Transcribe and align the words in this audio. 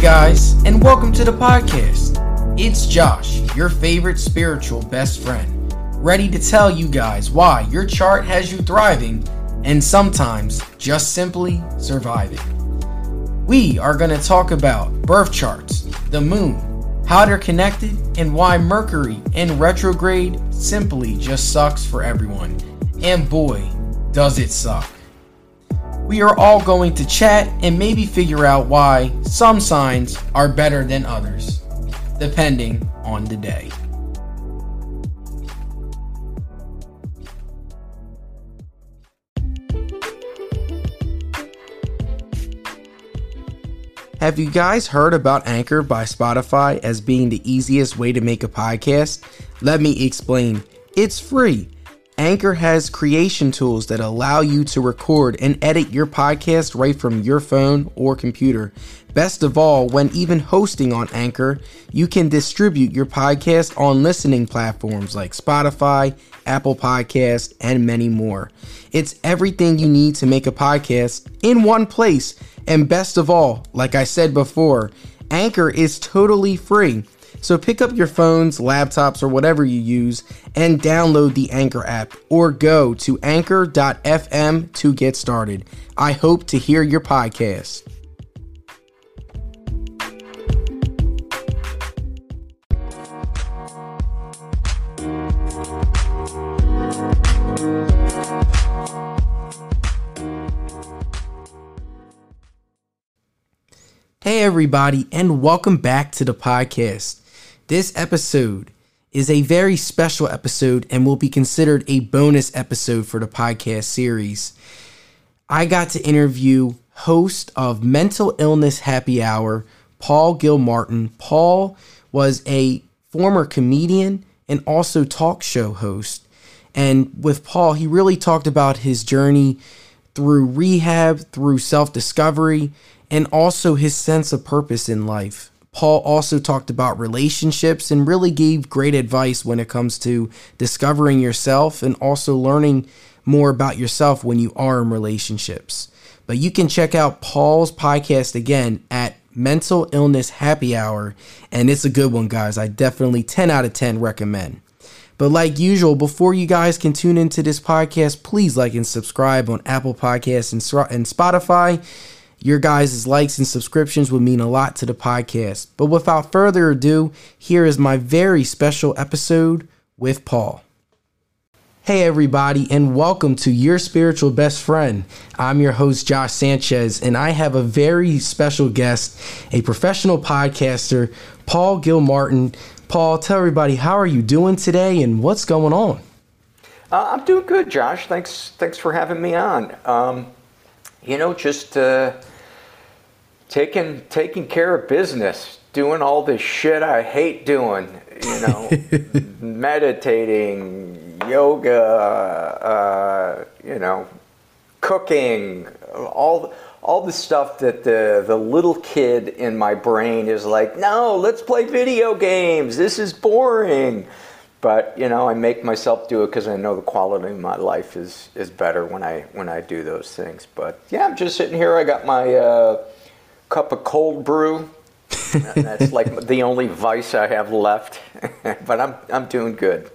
Guys, 0.00 0.54
and 0.64 0.82
welcome 0.82 1.12
to 1.12 1.24
the 1.24 1.30
podcast. 1.30 2.16
It's 2.58 2.86
Josh, 2.86 3.42
your 3.54 3.68
favorite 3.68 4.18
spiritual 4.18 4.80
best 4.80 5.20
friend, 5.20 5.70
ready 6.02 6.26
to 6.30 6.38
tell 6.38 6.70
you 6.70 6.88
guys 6.88 7.30
why 7.30 7.66
your 7.70 7.84
chart 7.84 8.24
has 8.24 8.50
you 8.50 8.56
thriving 8.60 9.22
and 9.62 9.84
sometimes 9.84 10.62
just 10.78 11.12
simply 11.12 11.62
surviving. 11.76 12.40
We 13.44 13.78
are 13.78 13.94
going 13.94 14.08
to 14.08 14.26
talk 14.26 14.52
about 14.52 14.90
birth 15.02 15.34
charts, 15.34 15.82
the 16.08 16.22
moon, 16.22 17.04
how 17.06 17.26
they're 17.26 17.36
connected, 17.36 17.94
and 18.16 18.34
why 18.34 18.56
Mercury 18.56 19.20
in 19.34 19.58
retrograde 19.58 20.40
simply 20.50 21.18
just 21.18 21.52
sucks 21.52 21.84
for 21.84 22.02
everyone. 22.02 22.58
And 23.02 23.28
boy, 23.28 23.68
does 24.12 24.38
it 24.38 24.50
suck. 24.50 24.90
We 26.10 26.22
are 26.22 26.36
all 26.36 26.60
going 26.60 26.94
to 26.94 27.06
chat 27.06 27.46
and 27.62 27.78
maybe 27.78 28.04
figure 28.04 28.44
out 28.44 28.66
why 28.66 29.12
some 29.22 29.60
signs 29.60 30.18
are 30.34 30.48
better 30.48 30.82
than 30.82 31.06
others, 31.06 31.58
depending 32.18 32.84
on 33.04 33.26
the 33.26 33.36
day. 33.36 33.70
Have 44.18 44.36
you 44.36 44.50
guys 44.50 44.88
heard 44.88 45.14
about 45.14 45.46
Anchor 45.46 45.80
by 45.80 46.02
Spotify 46.02 46.80
as 46.80 47.00
being 47.00 47.28
the 47.28 47.40
easiest 47.48 47.98
way 47.98 48.10
to 48.10 48.20
make 48.20 48.42
a 48.42 48.48
podcast? 48.48 49.22
Let 49.62 49.80
me 49.80 50.04
explain. 50.04 50.64
It's 50.96 51.20
free. 51.20 51.68
Anchor 52.20 52.52
has 52.52 52.90
creation 52.90 53.50
tools 53.50 53.86
that 53.86 53.98
allow 53.98 54.42
you 54.42 54.62
to 54.62 54.82
record 54.82 55.38
and 55.40 55.56
edit 55.64 55.90
your 55.90 56.06
podcast 56.06 56.78
right 56.78 56.94
from 56.94 57.22
your 57.22 57.40
phone 57.40 57.90
or 57.96 58.14
computer. 58.14 58.74
Best 59.14 59.42
of 59.42 59.56
all, 59.56 59.88
when 59.88 60.10
even 60.10 60.38
hosting 60.38 60.92
on 60.92 61.08
Anchor, 61.14 61.60
you 61.90 62.06
can 62.06 62.28
distribute 62.28 62.92
your 62.92 63.06
podcast 63.06 63.74
on 63.80 64.02
listening 64.02 64.46
platforms 64.46 65.16
like 65.16 65.32
Spotify, 65.32 66.14
Apple 66.44 66.76
Podcast, 66.76 67.54
and 67.58 67.86
many 67.86 68.10
more. 68.10 68.50
It's 68.92 69.18
everything 69.24 69.78
you 69.78 69.88
need 69.88 70.14
to 70.16 70.26
make 70.26 70.46
a 70.46 70.52
podcast 70.52 71.26
in 71.42 71.62
one 71.62 71.86
place. 71.86 72.38
And 72.66 72.86
best 72.86 73.16
of 73.16 73.30
all, 73.30 73.64
like 73.72 73.94
I 73.94 74.04
said 74.04 74.34
before, 74.34 74.90
Anchor 75.30 75.70
is 75.70 75.98
totally 75.98 76.56
free. 76.56 77.02
So 77.40 77.56
pick 77.56 77.80
up 77.80 77.92
your 77.92 78.06
phones, 78.06 78.58
laptops, 78.58 79.22
or 79.22 79.28
whatever 79.28 79.64
you 79.64 79.80
use 79.80 80.24
and 80.54 80.80
download 80.80 81.34
the 81.34 81.50
Anchor 81.50 81.86
app 81.86 82.12
or 82.28 82.50
go 82.50 82.94
to 82.94 83.18
anchor.fm 83.22 84.72
to 84.72 84.92
get 84.92 85.16
started. 85.16 85.64
I 85.96 86.12
hope 86.12 86.46
to 86.48 86.58
hear 86.58 86.82
your 86.82 87.00
podcast. 87.00 87.86
Hey, 104.22 104.42
everybody, 104.42 105.08
and 105.10 105.40
welcome 105.40 105.78
back 105.78 106.12
to 106.12 106.26
the 106.26 106.34
podcast. 106.34 107.19
This 107.70 107.92
episode 107.94 108.72
is 109.12 109.30
a 109.30 109.42
very 109.42 109.76
special 109.76 110.26
episode 110.26 110.88
and 110.90 111.06
will 111.06 111.14
be 111.14 111.28
considered 111.28 111.84
a 111.86 112.00
bonus 112.00 112.50
episode 112.52 113.06
for 113.06 113.20
the 113.20 113.28
podcast 113.28 113.84
series. 113.84 114.54
I 115.48 115.66
got 115.66 115.90
to 115.90 116.02
interview 116.02 116.74
host 116.90 117.52
of 117.54 117.84
Mental 117.84 118.34
Illness 118.40 118.80
Happy 118.80 119.22
Hour, 119.22 119.64
Paul 120.00 120.34
Gilmartin. 120.34 121.10
Paul 121.18 121.76
was 122.10 122.42
a 122.44 122.82
former 123.08 123.44
comedian 123.44 124.24
and 124.48 124.64
also 124.66 125.04
talk 125.04 125.44
show 125.44 125.72
host. 125.72 126.26
And 126.74 127.12
with 127.22 127.44
Paul, 127.44 127.74
he 127.74 127.86
really 127.86 128.16
talked 128.16 128.48
about 128.48 128.78
his 128.78 129.04
journey 129.04 129.58
through 130.16 130.46
rehab, 130.46 131.20
through 131.30 131.58
self 131.58 131.92
discovery, 131.92 132.72
and 133.12 133.28
also 133.30 133.76
his 133.76 133.94
sense 133.94 134.32
of 134.32 134.44
purpose 134.44 134.88
in 134.88 135.06
life. 135.06 135.49
Paul 135.72 136.00
also 136.00 136.38
talked 136.38 136.70
about 136.70 136.98
relationships 136.98 137.90
and 137.90 138.06
really 138.06 138.30
gave 138.30 138.68
great 138.68 138.94
advice 138.94 139.44
when 139.44 139.60
it 139.60 139.68
comes 139.68 139.98
to 140.00 140.28
discovering 140.58 141.20
yourself 141.20 141.82
and 141.82 141.94
also 141.96 142.36
learning 142.36 142.88
more 143.24 143.50
about 143.50 143.78
yourself 143.78 144.24
when 144.24 144.38
you 144.38 144.52
are 144.56 144.82
in 144.82 144.90
relationships. 144.90 145.88
But 146.26 146.38
you 146.38 146.50
can 146.50 146.68
check 146.68 146.94
out 146.94 147.20
Paul's 147.20 147.72
podcast 147.72 148.34
again 148.34 148.84
at 148.90 149.16
Mental 149.34 149.88
Illness 149.92 150.30
Happy 150.30 150.76
Hour, 150.76 151.14
and 151.52 151.70
it's 151.70 151.84
a 151.84 151.90
good 151.90 152.12
one, 152.12 152.28
guys. 152.28 152.58
I 152.58 152.66
definitely 152.68 153.22
10 153.22 153.50
out 153.50 153.64
of 153.64 153.72
10 153.72 154.00
recommend. 154.00 154.60
But 155.18 155.28
like 155.30 155.58
usual, 155.58 155.94
before 155.94 156.34
you 156.34 156.46
guys 156.46 156.78
can 156.78 156.92
tune 156.92 157.18
into 157.18 157.42
this 157.42 157.60
podcast, 157.60 158.22
please 158.22 158.56
like 158.56 158.74
and 158.74 158.86
subscribe 158.86 159.50
on 159.50 159.60
Apple 159.66 159.94
Podcasts 159.94 160.52
and 160.52 161.04
Spotify. 161.06 161.84
Your 162.42 162.58
guys' 162.58 163.06
likes 163.06 163.36
and 163.36 163.46
subscriptions 163.46 164.10
would 164.10 164.22
mean 164.22 164.40
a 164.40 164.48
lot 164.48 164.74
to 164.76 164.86
the 164.86 164.94
podcast. 164.94 165.66
But 165.76 165.86
without 165.86 166.32
further 166.32 166.70
ado, 166.70 167.12
here 167.38 167.66
is 167.66 167.78
my 167.78 167.98
very 167.98 168.44
special 168.44 168.94
episode 168.96 169.68
with 169.98 170.24
Paul. 170.24 170.64
Hey, 171.82 172.02
everybody, 172.04 172.66
and 172.70 172.96
welcome 172.96 173.36
to 173.36 173.50
Your 173.50 173.78
Spiritual 173.78 174.30
Best 174.30 174.62
Friend. 174.62 175.04
I'm 175.38 175.60
your 175.60 175.72
host, 175.72 176.08
Josh 176.08 176.32
Sanchez, 176.32 177.02
and 177.02 177.14
I 177.14 177.30
have 177.30 177.54
a 177.54 177.62
very 177.62 178.18
special 178.18 178.70
guest, 178.70 179.20
a 179.52 179.60
professional 179.60 180.18
podcaster, 180.18 181.12
Paul 181.44 181.78
Gilmartin. 181.78 182.54
Paul, 182.88 183.18
tell 183.18 183.36
everybody, 183.36 183.76
how 183.76 183.98
are 183.98 184.06
you 184.06 184.22
doing 184.22 184.56
today 184.56 185.02
and 185.02 185.22
what's 185.22 185.44
going 185.44 185.74
on? 185.74 186.00
Uh, 186.90 187.16
I'm 187.18 187.24
doing 187.26 187.44
good, 187.44 187.70
Josh. 187.70 188.06
Thanks, 188.06 188.52
thanks 188.56 188.78
for 188.78 188.94
having 188.94 189.20
me 189.20 189.34
on. 189.34 189.76
Um, 189.84 190.26
you 191.02 191.18
know, 191.18 191.34
just 191.34 191.76
uh, 191.76 192.12
taking 193.50 194.00
taking 194.08 194.46
care 194.46 194.74
of 194.74 194.88
business, 194.88 195.58
doing 195.74 196.00
all 196.00 196.22
this 196.22 196.40
shit 196.40 196.82
I 196.82 197.02
hate 197.02 197.44
doing. 197.44 197.88
You 198.22 198.40
know, 198.40 198.70
meditating, 199.40 201.20
yoga, 201.28 201.82
uh, 201.82 203.44
you 203.64 203.78
know, 203.78 204.06
cooking, 204.80 205.66
all 205.94 206.54
all 206.82 207.04
the 207.04 207.12
stuff 207.12 207.58
that 207.58 207.84
the 207.84 208.24
the 208.26 208.36
little 208.36 208.76
kid 208.76 209.28
in 209.28 209.58
my 209.58 209.74
brain 209.74 210.28
is 210.28 210.46
like, 210.46 210.78
no, 210.78 211.16
let's 211.16 211.42
play 211.42 211.64
video 211.64 212.14
games. 212.14 212.76
This 212.76 212.98
is 212.98 213.12
boring. 213.12 214.06
But 214.60 214.92
you 214.98 215.08
know, 215.08 215.26
I 215.26 215.32
make 215.32 215.64
myself 215.64 216.06
do 216.08 216.22
it 216.22 216.26
because 216.26 216.46
I 216.46 216.56
know 216.56 216.76
the 216.76 216.82
quality 216.82 217.32
of 217.32 217.40
my 217.40 217.56
life 217.56 217.96
is 217.96 218.28
is 218.34 218.50
better 218.50 218.84
when 218.84 219.02
I 219.02 219.22
when 219.32 219.48
I 219.48 219.62
do 219.62 219.82
those 219.82 220.14
things. 220.14 220.46
But 220.54 220.78
yeah, 220.90 221.06
I'm 221.06 221.16
just 221.16 221.36
sitting 221.36 221.56
here. 221.56 221.76
I 221.76 221.84
got 221.84 222.06
my. 222.06 222.34
Uh, 222.34 222.84
cup 223.50 223.72
of 223.72 223.84
cold 223.84 224.24
brew. 224.24 224.70
that's 225.32 225.92
like 225.92 226.26
the 226.26 226.42
only 226.42 226.68
vice 226.68 227.14
I 227.14 227.26
have 227.26 227.52
left, 227.52 228.00
but 228.66 228.80
I'm 228.80 228.94
I'm 229.12 229.26
doing 229.26 229.54
good. 229.54 229.90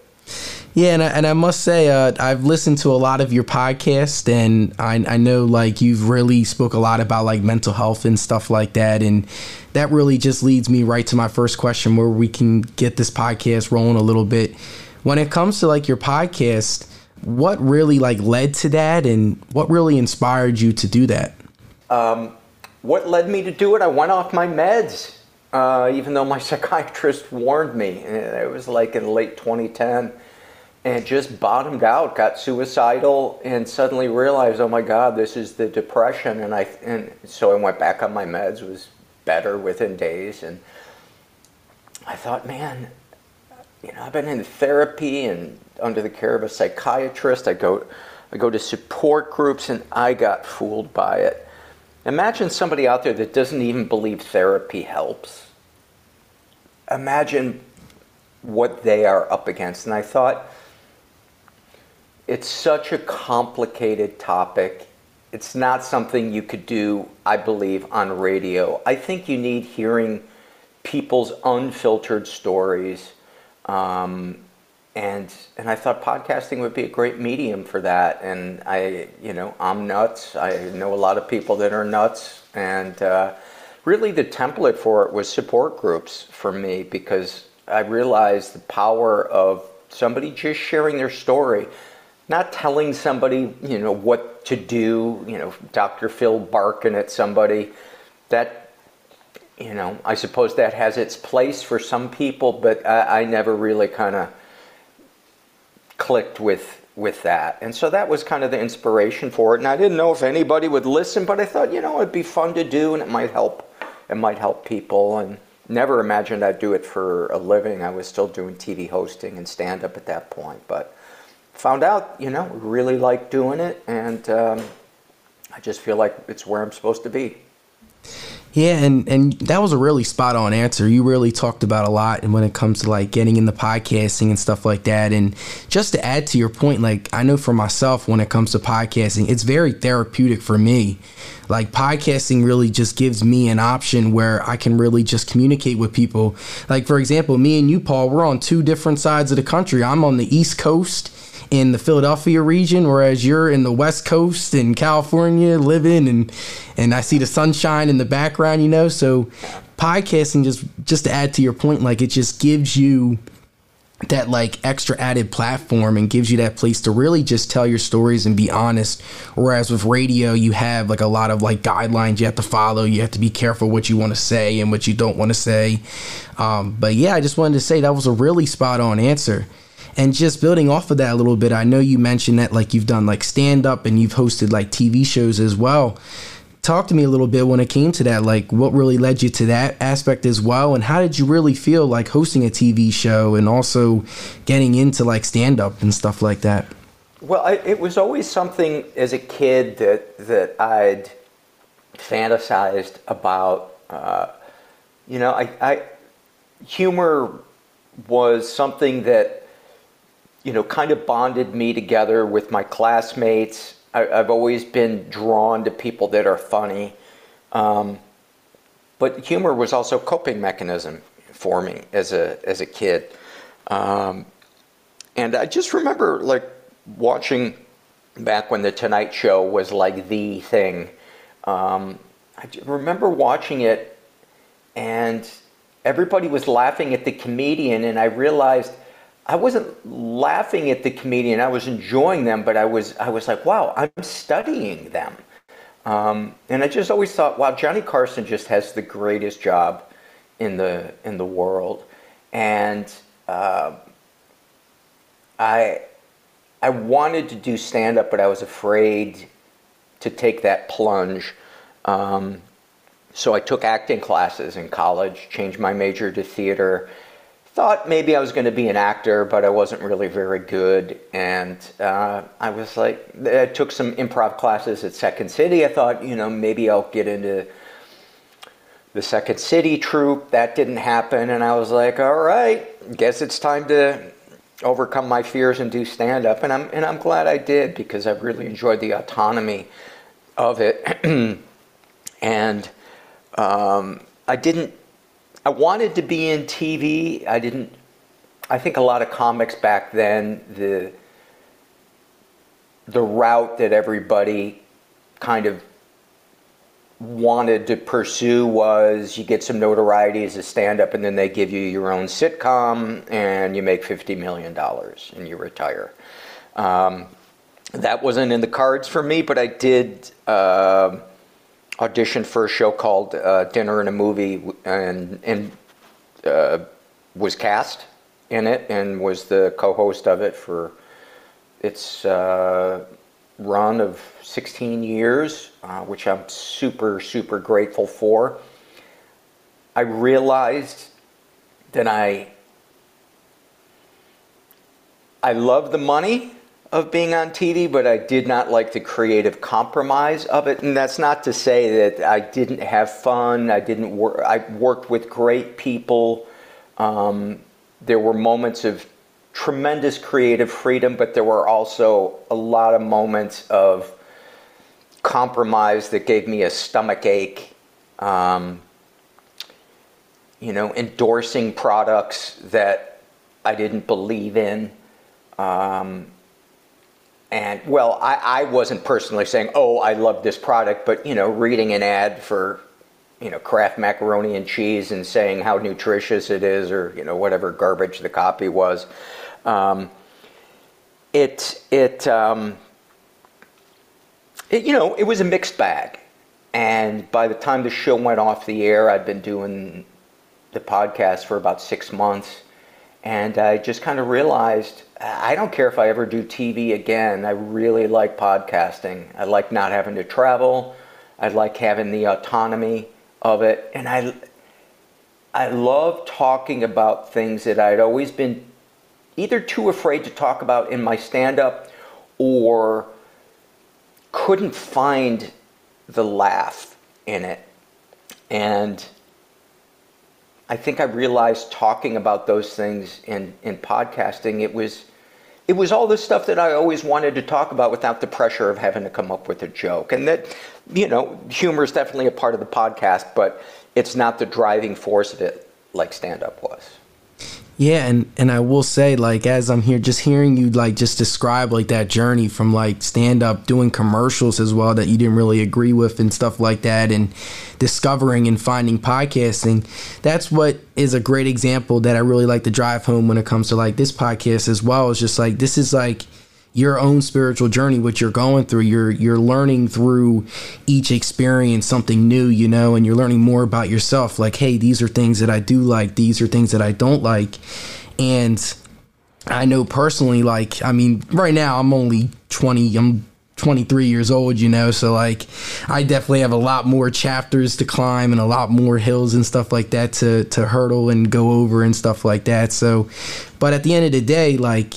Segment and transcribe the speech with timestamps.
[0.75, 3.45] Yeah, and I, and I must say, uh, I've listened to a lot of your
[3.45, 8.03] podcast, and I, I know like you've really spoke a lot about like mental health
[8.03, 9.25] and stuff like that, and
[9.71, 13.09] that really just leads me right to my first question, where we can get this
[13.09, 14.53] podcast rolling a little bit.
[15.03, 19.69] When it comes to like your podcast, what really like led to that, and what
[19.69, 21.35] really inspired you to do that?
[21.89, 22.35] Um,
[22.85, 23.81] what led me to do it?
[23.81, 25.17] I went off my meds,
[25.51, 27.99] uh, even though my psychiatrist warned me.
[27.99, 30.13] It was like in late 2010
[30.85, 35.67] and just bottomed out, got suicidal, and suddenly realized, oh my God, this is the
[35.67, 36.41] depression.
[36.41, 38.87] And I and so I went back on my meds, was
[39.25, 40.59] better within days, and
[42.05, 42.89] I thought, man,
[43.83, 47.47] you know, I've been in therapy and under the care of a psychiatrist.
[47.47, 47.87] I go,
[48.31, 51.44] I go to support groups, and I got fooled by it.
[52.06, 55.48] Imagine somebody out there that doesn't even believe therapy helps.
[56.92, 57.62] Imagine
[58.44, 59.88] what they are up against.
[59.88, 60.46] And I thought,
[62.28, 64.88] it's such a complicated topic.
[65.31, 68.81] it's not something you could do, I believe, on radio.
[68.86, 70.24] I think you need hearing
[70.84, 73.12] people's unfiltered stories.
[73.66, 74.44] Um,
[74.95, 78.21] and and I thought podcasting would be a great medium for that.
[78.24, 80.36] And I, you know, I'm nuts.
[80.36, 83.33] I know a lot of people that are nuts, and uh,
[83.83, 89.27] really the template for it was support groups for me because I realized the power
[89.27, 91.68] of somebody just sharing their story,
[92.30, 95.24] not telling somebody, you know, what to do.
[95.27, 96.07] You know, Dr.
[96.07, 97.71] Phil barking at somebody.
[98.30, 98.71] That
[99.59, 103.56] you know, I suppose that has its place for some people, but I, I never
[103.56, 104.33] really kind of
[106.06, 107.57] clicked with with that.
[107.62, 109.57] And so that was kind of the inspiration for it.
[109.57, 112.22] And I didn't know if anybody would listen, but I thought, you know, it'd be
[112.22, 113.74] fun to do and it might help
[114.07, 117.81] it might help people and never imagined I'd do it for a living.
[117.81, 120.96] I was still doing TV hosting and stand up at that point, but
[121.54, 124.63] found out, you know, really like doing it and um,
[125.52, 127.38] I just feel like it's where I'm supposed to be.
[128.56, 130.88] Yeah, and and that was a really spot on answer.
[130.88, 133.52] You really talked about a lot, and when it comes to like getting in the
[133.52, 135.12] podcasting and stuff like that.
[135.12, 135.36] And
[135.68, 138.60] just to add to your point, like I know for myself, when it comes to
[138.60, 141.00] podcasting, it's very therapeutic for me.
[141.50, 145.92] Like podcasting really just gives me an option where I can really just communicate with
[145.92, 146.38] people.
[146.69, 149.84] Like for example, me and you, Paul, we're on two different sides of the country.
[149.84, 151.12] I'm on the East Coast
[151.51, 156.31] in the Philadelphia region, whereas you're in the West Coast in California living and
[156.77, 158.88] and I see the sunshine in the background, you know.
[158.89, 159.30] So
[159.77, 163.19] podcasting just just to add to your point, like it just gives you
[164.09, 167.80] that like extra added platform and gives you that place to really just tell your
[167.80, 169.01] stories and be honest.
[169.36, 172.83] Whereas with radio you have like a lot of like guidelines you have to follow.
[172.83, 175.30] You have to be careful what you want to say and what you don't want
[175.30, 175.80] to say.
[176.38, 179.47] Um, but yeah i just wanted to say that was a really spot on answer
[179.97, 182.74] and just building off of that a little bit, I know you mentioned that like
[182.74, 185.97] you've done like stand up and you've hosted like TV shows as well.
[186.62, 189.21] Talk to me a little bit when it came to that, like what really led
[189.21, 192.50] you to that aspect as well, and how did you really feel like hosting a
[192.50, 194.03] TV show and also
[194.45, 196.65] getting into like stand up and stuff like that?
[197.21, 201.12] Well, I, it was always something as a kid that that I'd
[201.94, 203.75] fantasized about.
[203.89, 204.27] Uh,
[205.07, 205.83] you know, I, I
[206.65, 207.39] humor
[208.07, 209.44] was something that
[210.45, 213.75] you know, kind of bonded me together with my classmates.
[213.94, 216.94] I, have always been drawn to people that are funny.
[217.51, 217.97] Um,
[219.00, 221.01] but humor was also a coping mechanism
[221.31, 223.09] for me as a, as a kid.
[223.68, 224.27] Um,
[225.15, 226.47] and I just remember like
[226.95, 227.56] watching
[228.15, 230.89] back when the Tonight Show was like the thing.
[231.45, 231.97] Um,
[232.38, 233.97] I remember watching it
[234.75, 235.27] and
[235.83, 238.74] everybody was laughing at the comedian, and I realized
[239.25, 241.39] I wasn't laughing at the comedian.
[241.39, 245.16] I was enjoying them, but I was I was like, wow, I'm studying them.
[245.86, 249.83] Um, and I just always thought, wow, Johnny Carson just has the greatest job
[250.39, 251.83] in the in the world.
[252.33, 252.92] And
[253.27, 253.75] uh,
[255.39, 255.81] I
[256.62, 259.28] I wanted to do stand up, but I was afraid
[260.01, 261.33] to take that plunge.
[261.86, 262.42] Um,
[263.13, 266.89] so I took acting classes in college, changed my major to theater
[267.56, 271.00] thought maybe I was going to be an actor, but I wasn't really very good.
[271.13, 275.63] And uh, I was like, I took some improv classes at Second City.
[275.63, 277.48] I thought, you know, maybe I'll get into
[278.92, 280.31] the Second City troupe.
[280.31, 281.30] That didn't happen.
[281.30, 284.12] And I was like, all right, guess it's time to
[284.62, 286.44] overcome my fears and do stand up.
[286.44, 289.68] And I'm, and I'm glad I did because I really enjoyed the autonomy
[290.38, 291.00] of it.
[292.21, 292.69] and
[293.38, 294.74] um, I didn't
[295.45, 297.28] I wanted to be in TV.
[297.28, 297.71] I didn't.
[298.49, 300.92] I think a lot of comics back then the
[302.87, 304.61] the route that everybody
[305.19, 305.64] kind of
[306.99, 311.52] wanted to pursue was you get some notoriety as a stand-up and then they give
[311.52, 315.94] you your own sitcom and you make $50 million and you retire
[316.56, 317.07] um,
[317.73, 320.97] that wasn't in the cards for me but i did uh,
[321.79, 325.51] auditioned for a show called uh, Dinner and a Movie and, and
[326.25, 326.59] uh,
[327.15, 327.85] was cast
[328.29, 330.71] in it and was the co-host of it for
[331.61, 332.85] its uh,
[333.39, 338.37] run of 16 years, uh, which I'm super, super grateful for.
[339.75, 340.89] I realized
[341.73, 342.31] that I
[345.21, 346.34] I love the money
[346.75, 350.61] of being on TV, but I did not like the creative compromise of it.
[350.61, 353.49] And that's not to say that I didn't have fun.
[353.49, 354.19] I didn't work.
[354.19, 356.27] I worked with great people.
[356.77, 357.39] Um,
[357.79, 358.85] there were moments of
[359.31, 363.89] tremendous creative freedom, but there were also a lot of moments of
[365.01, 367.55] compromise that gave me a stomach ache.
[367.99, 368.61] Um,
[370.41, 373.01] you know, endorsing products that
[373.45, 374.71] I didn't believe in.
[375.39, 376.07] Um,
[377.35, 381.30] and well, I, I wasn't personally saying, "Oh, I love this product," but you know,
[381.30, 382.61] reading an ad for
[383.19, 387.18] you know Kraft macaroni and cheese and saying how nutritious it is, or you know
[387.18, 388.85] whatever garbage the copy was.
[389.44, 389.92] Um,
[391.11, 392.56] it it, um,
[394.49, 395.99] it you know it was a mixed bag,
[396.54, 399.83] and by the time the show went off the air, I'd been doing
[400.54, 402.44] the podcast for about six months,
[403.04, 407.25] and I just kind of realized I don't care if I ever do TV again.
[407.25, 409.07] I really like podcasting.
[409.18, 410.75] I like not having to travel.
[411.19, 412.87] I like having the autonomy
[413.21, 414.14] of it, and I
[415.33, 418.45] I love talking about things that I'd always been
[419.18, 421.69] either too afraid to talk about in my stand up
[422.18, 422.87] or
[424.14, 425.31] couldn't find
[425.87, 427.45] the laugh in it.
[428.30, 428.85] And
[430.47, 434.85] I think I realized talking about those things in, in podcasting, it was
[435.47, 438.49] it was all the stuff that I always wanted to talk about without the pressure
[438.49, 439.92] of having to come up with a joke.
[439.92, 440.35] And that,
[440.73, 443.44] you know, humor is definitely a part of the podcast, but
[443.75, 446.68] it's not the driving force of it like stand up was.
[447.57, 450.97] Yeah, and and I will say like as I'm here just hearing you like just
[450.97, 455.16] describe like that journey from like stand up doing commercials as well that you didn't
[455.16, 457.14] really agree with and stuff like that and
[457.57, 459.66] discovering and finding podcasting.
[460.02, 463.26] That's what is a great example that I really like to drive home when it
[463.26, 464.90] comes to like this podcast as well.
[464.90, 466.02] Is just like this is like
[466.56, 470.26] your own spiritual journey what you're going through you're you're learning through
[470.66, 474.81] each experience something new you know and you're learning more about yourself like hey these
[474.81, 477.35] are things that I do like these are things that I don't like
[478.00, 478.42] and
[479.28, 483.06] I know personally like I mean right now I'm only 20 I'm
[483.38, 485.28] 23 years old, you know, so like
[485.68, 489.26] I definitely have a lot more chapters to climb and a lot more hills and
[489.26, 492.54] stuff like that to to hurdle and go over and stuff like that.
[492.54, 492.90] So,
[493.40, 494.76] but at the end of the day, like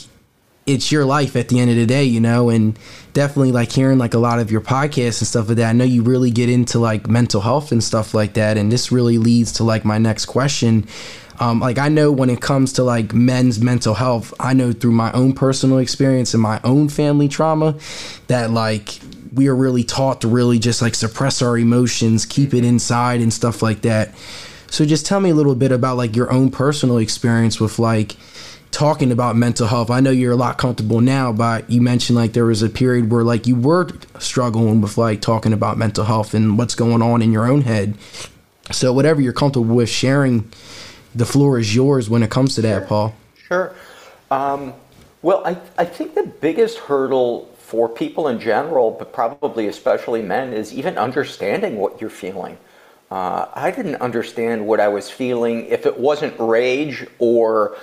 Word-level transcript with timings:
it's 0.68 0.92
your 0.92 1.04
life 1.04 1.34
at 1.34 1.48
the 1.48 1.58
end 1.58 1.70
of 1.70 1.76
the 1.76 1.86
day, 1.86 2.04
you 2.04 2.20
know, 2.20 2.50
and 2.50 2.78
definitely 3.14 3.52
like 3.52 3.72
hearing 3.72 3.98
like 3.98 4.14
a 4.14 4.18
lot 4.18 4.38
of 4.38 4.50
your 4.50 4.60
podcasts 4.60 5.20
and 5.20 5.26
stuff 5.26 5.48
like 5.48 5.56
that. 5.56 5.70
I 5.70 5.72
know 5.72 5.84
you 5.84 6.02
really 6.02 6.30
get 6.30 6.48
into 6.48 6.78
like 6.78 7.08
mental 7.08 7.40
health 7.40 7.72
and 7.72 7.82
stuff 7.82 8.14
like 8.14 8.34
that, 8.34 8.58
and 8.58 8.70
this 8.70 8.92
really 8.92 9.18
leads 9.18 9.52
to 9.52 9.64
like 9.64 9.84
my 9.84 9.98
next 9.98 10.26
question. 10.26 10.86
Um, 11.40 11.60
like 11.60 11.78
I 11.78 11.88
know 11.88 12.12
when 12.12 12.30
it 12.30 12.40
comes 12.40 12.72
to 12.74 12.84
like 12.84 13.14
men's 13.14 13.60
mental 13.60 13.94
health, 13.94 14.34
I 14.38 14.52
know 14.52 14.72
through 14.72 14.92
my 14.92 15.10
own 15.12 15.32
personal 15.32 15.78
experience 15.78 16.34
and 16.34 16.42
my 16.42 16.60
own 16.64 16.88
family 16.88 17.28
trauma 17.28 17.76
that 18.26 18.50
like 18.50 18.98
we 19.32 19.46
are 19.48 19.54
really 19.54 19.84
taught 19.84 20.20
to 20.22 20.28
really 20.28 20.58
just 20.58 20.82
like 20.82 20.94
suppress 20.94 21.40
our 21.40 21.56
emotions, 21.56 22.26
keep 22.26 22.54
it 22.54 22.64
inside 22.64 23.20
and 23.20 23.32
stuff 23.32 23.62
like 23.62 23.82
that. 23.82 24.14
So 24.70 24.84
just 24.84 25.06
tell 25.06 25.20
me 25.20 25.30
a 25.30 25.34
little 25.34 25.54
bit 25.54 25.72
about 25.72 25.96
like 25.96 26.14
your 26.14 26.30
own 26.30 26.50
personal 26.50 26.98
experience 26.98 27.60
with 27.60 27.78
like 27.78 28.16
talking 28.78 29.10
about 29.10 29.34
mental 29.34 29.66
health. 29.66 29.90
I 29.90 29.98
know 29.98 30.12
you're 30.12 30.30
a 30.30 30.36
lot 30.36 30.56
comfortable 30.56 31.00
now, 31.00 31.32
but 31.32 31.68
you 31.68 31.80
mentioned 31.80 32.16
like 32.16 32.32
there 32.32 32.44
was 32.44 32.62
a 32.62 32.68
period 32.68 33.10
where 33.10 33.24
like 33.24 33.44
you 33.44 33.56
were 33.56 33.88
struggling 34.20 34.80
with 34.80 34.96
like 34.96 35.20
talking 35.20 35.52
about 35.52 35.76
mental 35.76 36.04
health 36.04 36.32
and 36.32 36.56
what's 36.56 36.76
going 36.76 37.02
on 37.02 37.20
in 37.20 37.32
your 37.32 37.50
own 37.50 37.62
head. 37.62 37.98
So 38.70 38.92
whatever 38.92 39.20
you're 39.20 39.32
comfortable 39.32 39.74
with 39.74 39.88
sharing, 39.88 40.48
the 41.12 41.26
floor 41.26 41.58
is 41.58 41.74
yours 41.74 42.08
when 42.08 42.22
it 42.22 42.30
comes 42.30 42.54
to 42.54 42.62
that, 42.62 42.86
Paul. 42.86 43.16
Sure. 43.48 43.74
Um, 44.30 44.74
well, 45.22 45.44
I, 45.44 45.58
I 45.76 45.84
think 45.84 46.14
the 46.14 46.30
biggest 46.40 46.78
hurdle 46.78 47.52
for 47.58 47.88
people 47.88 48.28
in 48.28 48.38
general, 48.38 48.92
but 48.92 49.12
probably 49.12 49.66
especially 49.66 50.22
men, 50.22 50.52
is 50.52 50.72
even 50.72 50.96
understanding 50.98 51.78
what 51.78 52.00
you're 52.00 52.10
feeling. 52.10 52.56
Uh, 53.10 53.46
I 53.54 53.72
didn't 53.72 53.96
understand 53.96 54.68
what 54.68 54.78
I 54.78 54.86
was 54.86 55.10
feeling 55.10 55.66
if 55.66 55.84
it 55.84 55.98
wasn't 55.98 56.38
rage 56.38 57.04
or 57.18 57.76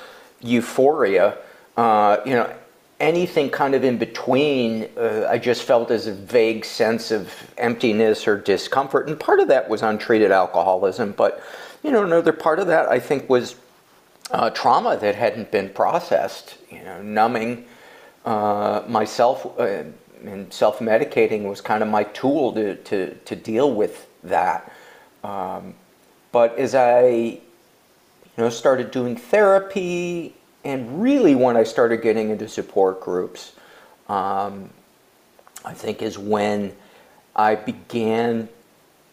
euphoria, 0.46 1.38
uh, 1.78 2.18
you 2.26 2.34
know, 2.34 2.54
anything 3.00 3.50
kind 3.50 3.76
of 3.76 3.84
in 3.84 3.98
between, 3.98 4.88
uh, 4.98 5.28
I 5.30 5.38
just 5.38 5.64
felt 5.64 5.92
as 5.92 6.08
a 6.08 6.14
vague 6.14 6.64
sense 6.64 7.12
of 7.12 7.32
emptiness 7.58 8.28
or 8.28 8.38
discomfort. 8.38 9.10
And 9.10 9.20
part 9.20 9.40
of 9.40 9.48
that 9.50 9.68
was 9.68 9.82
untreated 9.82 10.32
alcoholism, 10.32 11.12
but, 11.12 11.44
you 11.84 11.92
know, 11.92 12.04
another 12.04 12.32
part 12.32 12.60
of 12.60 12.68
that 12.68 12.88
I 12.88 13.00
think 13.00 13.30
was 13.30 13.56
uh, 14.32 14.50
trauma 14.52 14.98
that 14.98 15.16
hadn't 15.16 15.52
been 15.52 15.70
processed, 15.70 16.58
you 16.72 16.84
know, 16.84 17.02
numbing 17.02 17.66
uh, 18.26 18.82
myself 18.88 19.46
uh, 19.60 19.84
and 20.26 20.52
self 20.52 20.80
medicating 20.80 21.44
was 21.44 21.62
kind 21.62 21.84
of 21.84 21.90
my 21.90 22.04
tool 22.04 22.54
to, 22.54 22.76
to, 22.76 23.14
to 23.14 23.36
deal 23.36 23.72
with 23.74 24.08
that. 24.24 24.72
Um, 25.24 25.76
but 26.32 26.58
as 26.58 26.76
I 26.76 27.40
you 28.38 28.44
know, 28.44 28.50
started 28.50 28.92
doing 28.92 29.16
therapy, 29.16 30.36
and 30.64 31.02
really 31.02 31.36
when 31.36 31.56
I 31.56 31.64
started 31.64 32.02
getting 32.02 32.32
into 32.32 32.50
support 32.50 33.02
groups, 33.02 33.54
um, 34.10 34.70
I 35.64 35.74
think 35.74 36.02
is 36.02 36.18
when 36.18 36.76
I 37.36 37.56
began 37.56 38.50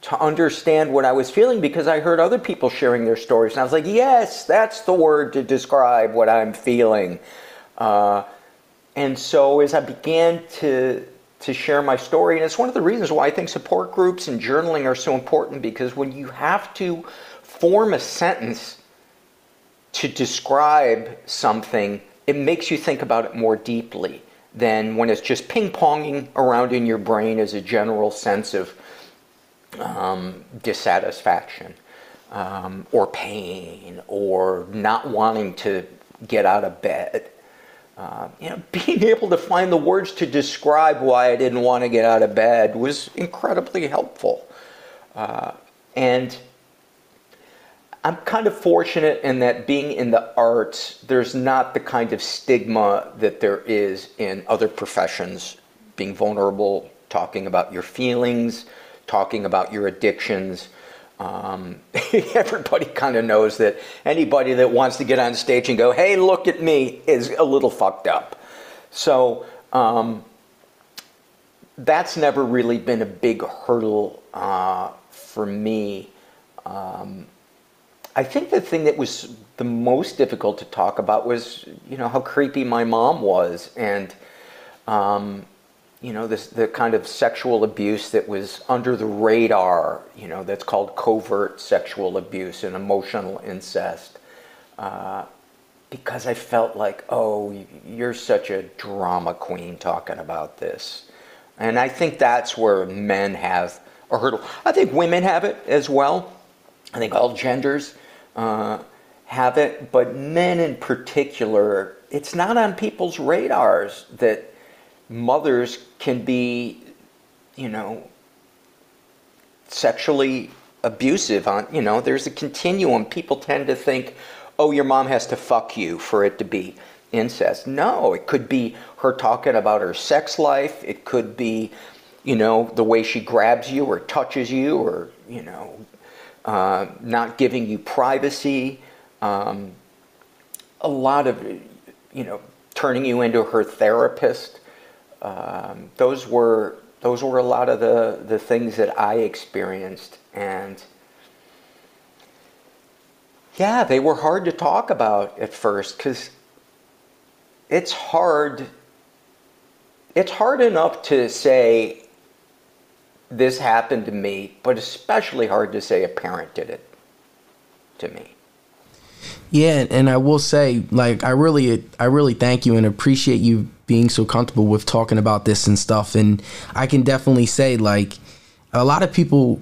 to 0.03 0.21
understand 0.21 0.93
what 0.93 1.05
I 1.05 1.13
was 1.13 1.31
feeling 1.31 1.61
because 1.61 1.87
I 1.87 2.01
heard 2.01 2.19
other 2.19 2.39
people 2.39 2.69
sharing 2.69 3.05
their 3.05 3.17
stories, 3.17 3.53
and 3.53 3.61
I 3.61 3.65
was 3.65 3.73
like, 3.73 3.87
yes, 3.87 4.45
that's 4.45 4.81
the 4.81 4.93
word 4.93 5.35
to 5.35 5.43
describe 5.43 6.13
what 6.13 6.29
I'm 6.29 6.53
feeling. 6.53 7.21
Uh, 7.79 8.25
and 8.97 9.19
so 9.19 9.61
as 9.61 9.75
I 9.75 9.81
began 9.81 10.43
to 10.61 11.07
to 11.41 11.53
share 11.53 11.83
my 11.83 11.97
story, 11.97 12.37
and 12.37 12.45
it's 12.45 12.57
one 12.57 12.69
of 12.69 12.75
the 12.75 12.81
reasons 12.81 13.11
why 13.11 13.27
I 13.27 13.31
think 13.31 13.49
support 13.49 13.91
groups 13.91 14.29
and 14.29 14.41
journaling 14.41 14.85
are 14.85 14.95
so 14.95 15.15
important 15.15 15.61
because 15.61 15.97
when 15.97 16.13
you 16.13 16.29
have 16.29 16.73
to 16.75 17.05
form 17.43 17.95
a 17.95 17.99
sentence 17.99 18.79
to 19.93 20.09
describe 20.09 21.19
something, 21.27 22.01
it 22.27 22.37
makes 22.37 22.71
you 22.71 22.79
think 22.79 23.03
about 23.03 23.25
it 23.25 23.35
more 23.35 23.57
deeply 23.57 24.23
than 24.55 24.97
when 24.97 25.11
it's 25.11 25.21
just 25.21 25.49
ping 25.49 25.71
ponging 25.71 26.29
around 26.37 26.73
in 26.73 26.87
your 26.87 26.99
brain 26.99 27.39
as 27.39 27.55
a 27.55 27.61
general 27.61 28.11
sense 28.11 28.55
of 28.55 28.75
um, 29.79 30.45
dissatisfaction 30.63 31.75
um, 32.31 32.87
or 32.93 33.07
pain 33.07 34.01
or 34.09 34.67
not 34.73 35.09
wanting 35.09 35.55
to 35.55 35.87
get 36.29 36.47
out 36.47 36.65
of 36.65 36.81
bed. 36.83 37.31
Uh, 37.97 38.29
you 38.41 38.51
know, 38.51 38.63
being 38.73 39.03
able 39.05 39.29
to 39.29 39.39
find 39.39 39.71
the 39.71 39.77
words 39.77 40.13
to 40.13 40.27
describe 40.27 41.01
why 41.01 41.31
I 41.31 41.37
didn't 41.37 41.61
want 41.61 41.83
to 41.85 41.89
get 41.89 42.05
out 42.05 42.23
of 42.23 42.35
bed 42.35 42.75
was 42.75 43.11
incredibly 43.15 43.87
helpful. 43.87 44.47
Uh, 45.15 45.53
and 45.95 46.37
I'm 48.05 48.17
kind 48.17 48.47
of 48.49 48.57
fortunate 48.57 49.21
in 49.23 49.39
that 49.41 49.67
being 49.67 49.93
in 49.93 50.11
the 50.11 50.35
arts, 50.37 51.01
there's 51.07 51.35
not 51.35 51.73
the 51.73 51.81
kind 51.81 52.13
of 52.13 52.21
stigma 52.21 53.13
that 53.19 53.41
there 53.41 53.61
is 53.61 54.09
in 54.19 54.45
other 54.49 54.67
professions. 54.67 55.57
Being 55.95 56.15
vulnerable, 56.15 56.91
talking 57.11 57.47
about 57.47 57.73
your 57.73 57.83
feelings, 57.83 58.67
talking 59.07 59.45
about 59.45 59.73
your 59.73 59.87
addictions. 59.87 60.69
Um, 61.21 61.81
everybody 62.35 62.87
kind 62.87 63.15
of 63.15 63.25
knows 63.25 63.59
that 63.59 63.79
anybody 64.05 64.55
that 64.55 64.73
wants 64.73 64.97
to 64.97 65.05
get 65.05 65.21
on 65.21 65.35
stage 65.35 65.69
and 65.69 65.79
go, 65.79 65.93
hey, 65.93 66.17
look 66.17 66.49
at 66.49 66.61
me, 66.61 67.03
is 67.07 67.31
a 67.31 67.45
little 67.45 67.71
fucked 67.71 68.09
up. 68.09 68.43
So, 68.91 69.47
um, 69.73 70.25
that's 71.79 72.17
never 72.17 72.45
really 72.45 72.79
been 72.79 73.03
a 73.03 73.07
big 73.07 73.43
hurdle 73.43 74.23
uh, 74.35 74.91
for 75.11 75.47
me. 75.47 76.11
Um, 76.67 77.27
I 78.15 78.25
think 78.25 78.51
the 78.51 78.61
thing 78.61 78.85
that 78.85 78.97
was 78.97 79.35
the 79.57 79.65
most 79.65 80.19
difficult 80.19 80.59
to 80.59 80.65
talk 80.67 80.99
about 80.99 81.27
was, 81.27 81.65
you 81.89 81.97
know, 81.97 82.09
how 82.09 82.21
creepy 82.21 82.65
my 82.65 82.85
mom 82.85 83.23
was, 83.23 83.71
and 83.77 84.15
um, 84.87 85.47
you 86.03 86.13
know, 86.13 86.27
this 86.27 86.49
the 86.49 86.69
kind 86.69 86.95
of 86.95 87.07
sexual 87.07 87.65
abuse 87.65 88.11
that 88.11 88.29
was 88.29 88.63
under 88.69 88.97
the 88.97 89.07
radar. 89.07 90.03
You 90.17 90.29
know, 90.29 90.45
that's 90.45 90.65
called 90.65 90.95
covert 90.97 91.61
sexual 91.61 92.17
abuse 92.19 92.65
and 92.65 92.77
emotional 92.77 93.41
incest. 93.47 94.19
Uh, 94.79 95.25
because 95.93 96.27
I 96.27 96.33
felt 96.33 96.75
like, 96.75 97.05
oh, 97.11 97.67
you're 97.87 98.15
such 98.15 98.49
a 98.49 98.63
drama 98.79 99.35
queen 99.35 99.77
talking 99.77 100.19
about 100.19 100.57
this. 100.57 101.05
And 101.59 101.79
I 101.79 101.89
think 101.89 102.19
that's 102.19 102.57
where 102.57 102.87
men 102.87 103.35
have 103.35 103.79
a 104.11 104.17
hurdle. 104.17 104.41
I 104.65 104.73
think 104.73 104.93
women 104.93 105.23
have 105.23 105.45
it 105.45 105.57
as 105.67 105.91
well. 105.91 106.33
I 106.95 106.99
think 106.99 107.15
all 107.15 107.35
genders 107.35 107.95
uh, 108.37 108.79
have 109.27 109.59
it, 109.59 109.91
but 109.93 110.15
men 110.15 110.61
in 110.61 110.77
particular, 110.77 111.97
it's 112.11 112.35
not 112.35 112.57
on 112.57 112.75
people's 112.75 113.19
radars 113.19 114.07
that 114.17 114.53
mothers 115.09 115.87
can 115.99 116.25
be, 116.25 116.83
you 117.57 117.69
know, 117.69 118.09
sexually 119.69 120.51
abusive 120.83 121.49
on, 121.49 121.67
you 121.73 121.81
know, 121.81 122.01
there's 122.01 122.27
a 122.27 122.31
continuum. 122.31 123.05
People 123.05 123.37
tend 123.37 123.67
to 123.69 123.75
think, 123.75 124.17
oh, 124.59 124.71
your 124.71 124.85
mom 124.85 125.07
has 125.07 125.27
to 125.29 125.37
fuck 125.37 125.77
you 125.77 125.99
for 125.99 126.25
it 126.25 126.39
to 126.39 126.45
be 126.45 126.75
incest. 127.13 127.67
No, 127.67 128.15
it 128.15 128.27
could 128.27 128.49
be 128.49 128.77
her 128.99 129.13
talking 129.13 129.55
about 129.55 129.81
her 129.81 129.95
sex 129.95 130.39
life. 130.39 130.83
It 130.85 131.05
could 131.05 131.37
be, 131.37 131.71
you 132.25 132.37
know, 132.37 132.71
the 132.75 132.85
way 132.85 133.03
she 133.03 133.21
grabs 133.21 133.71
you 133.71 133.85
or 133.85 134.01
touches 134.01 134.51
you 134.51 134.77
or, 134.77 135.11
you 135.29 135.43
know, 135.43 135.75
uh, 136.45 136.87
not 137.01 137.39
giving 137.39 137.67
you 137.67 137.79
privacy. 137.79 138.81
Um, 139.21 139.73
a 140.81 140.89
lot 140.89 141.27
of, 141.27 141.43
you 142.13 142.25
know, 142.25 142.41
turning 142.75 143.05
you 143.05 143.21
into 143.21 143.43
her 143.45 143.63
therapist. 143.63 144.61
Um, 145.21 145.91
those 145.97 146.27
were 146.27 146.77
those 147.01 147.23
were 147.23 147.39
a 147.39 147.43
lot 147.43 147.69
of 147.69 147.81
the, 147.81 148.21
the 148.27 148.39
things 148.39 148.77
that 148.77 148.99
I 148.99 149.17
experienced 149.17 150.19
and 150.35 150.83
yeah, 153.57 153.85
they 153.85 154.01
were 154.01 154.15
hard 154.15 154.45
to 154.47 154.53
talk 154.53 154.91
about 154.91 155.39
at 155.39 155.53
first 155.53 155.99
because 155.99 156.31
it's 157.69 157.93
hard. 157.93 158.67
It's 160.15 160.33
hard 160.33 160.61
enough 160.61 161.03
to 161.05 161.29
say 161.29 162.02
this 163.37 163.59
happened 163.59 164.07
to 164.07 164.13
me, 164.13 164.57
but 164.63 164.79
especially 164.79 165.47
hard 165.47 165.73
to 165.73 165.81
say 165.81 166.05
a 166.05 166.09
parent 166.09 166.55
did 166.55 166.71
it 166.71 166.87
to 167.99 168.09
me. 168.09 168.35
Yeah, 169.51 169.87
and 169.91 170.09
I 170.09 170.17
will 170.17 170.39
say, 170.39 170.83
like, 170.91 171.25
I 171.25 171.31
really, 171.31 171.85
I 172.01 172.05
really 172.05 172.35
thank 172.35 172.67
you 172.67 172.77
and 172.77 172.87
appreciate 172.87 173.41
you 173.41 173.69
being 173.87 174.09
so 174.09 174.25
comfortable 174.25 174.67
with 174.67 174.87
talking 174.87 175.19
about 175.19 175.45
this 175.45 175.67
and 175.67 175.79
stuff. 175.79 176.15
And 176.15 176.43
I 176.75 176.87
can 176.87 177.03
definitely 177.03 177.47
say, 177.47 177.77
like, 177.77 178.15
a 178.73 178.85
lot 178.85 179.03
of 179.03 179.13
people 179.13 179.61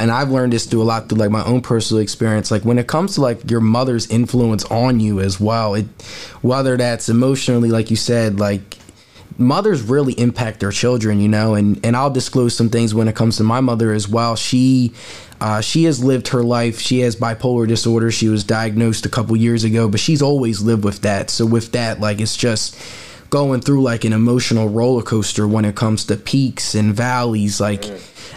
and 0.00 0.10
I've 0.10 0.30
learned 0.30 0.54
this 0.54 0.64
through 0.64 0.80
a 0.80 0.84
lot 0.84 1.10
through 1.10 1.18
like 1.18 1.30
my 1.30 1.44
own 1.44 1.60
personal 1.60 2.02
experience. 2.02 2.50
Like 2.50 2.64
when 2.64 2.78
it 2.78 2.86
comes 2.86 3.16
to 3.16 3.20
like 3.20 3.50
your 3.50 3.60
mother's 3.60 4.08
influence 4.08 4.64
on 4.64 4.98
you 4.98 5.20
as 5.20 5.38
well, 5.38 5.74
it 5.74 5.84
whether 6.40 6.78
that's 6.78 7.10
emotionally, 7.10 7.68
like 7.68 7.90
you 7.90 7.96
said, 7.96 8.40
like 8.40 8.78
mothers 9.38 9.82
really 9.82 10.12
impact 10.14 10.60
their 10.60 10.72
children, 10.72 11.20
you 11.20 11.28
know, 11.28 11.54
and 11.54 11.84
and 11.84 11.96
I'll 11.96 12.10
disclose 12.10 12.54
some 12.54 12.68
things 12.68 12.94
when 12.94 13.08
it 13.08 13.16
comes 13.16 13.36
to 13.38 13.44
my 13.44 13.60
mother 13.60 13.92
as 13.92 14.08
well. 14.08 14.36
She 14.36 14.92
uh, 15.40 15.60
she 15.60 15.84
has 15.84 16.04
lived 16.04 16.28
her 16.28 16.42
life. 16.42 16.78
She 16.78 17.00
has 17.00 17.16
bipolar 17.16 17.66
disorder. 17.66 18.10
She 18.10 18.28
was 18.28 18.44
diagnosed 18.44 19.06
a 19.06 19.08
couple 19.08 19.36
years 19.36 19.64
ago, 19.64 19.88
but 19.88 20.00
she's 20.00 20.20
always 20.20 20.60
lived 20.60 20.84
with 20.84 21.00
that. 21.02 21.30
So 21.30 21.46
with 21.46 21.72
that, 21.72 22.00
like 22.00 22.20
it's 22.20 22.36
just 22.36 22.76
going 23.30 23.60
through 23.60 23.80
like 23.80 24.04
an 24.04 24.12
emotional 24.12 24.68
roller 24.68 25.02
coaster 25.02 25.46
when 25.46 25.64
it 25.64 25.76
comes 25.76 26.04
to 26.06 26.16
peaks 26.16 26.74
and 26.74 26.92
valleys. 26.94 27.60
Like 27.60 27.84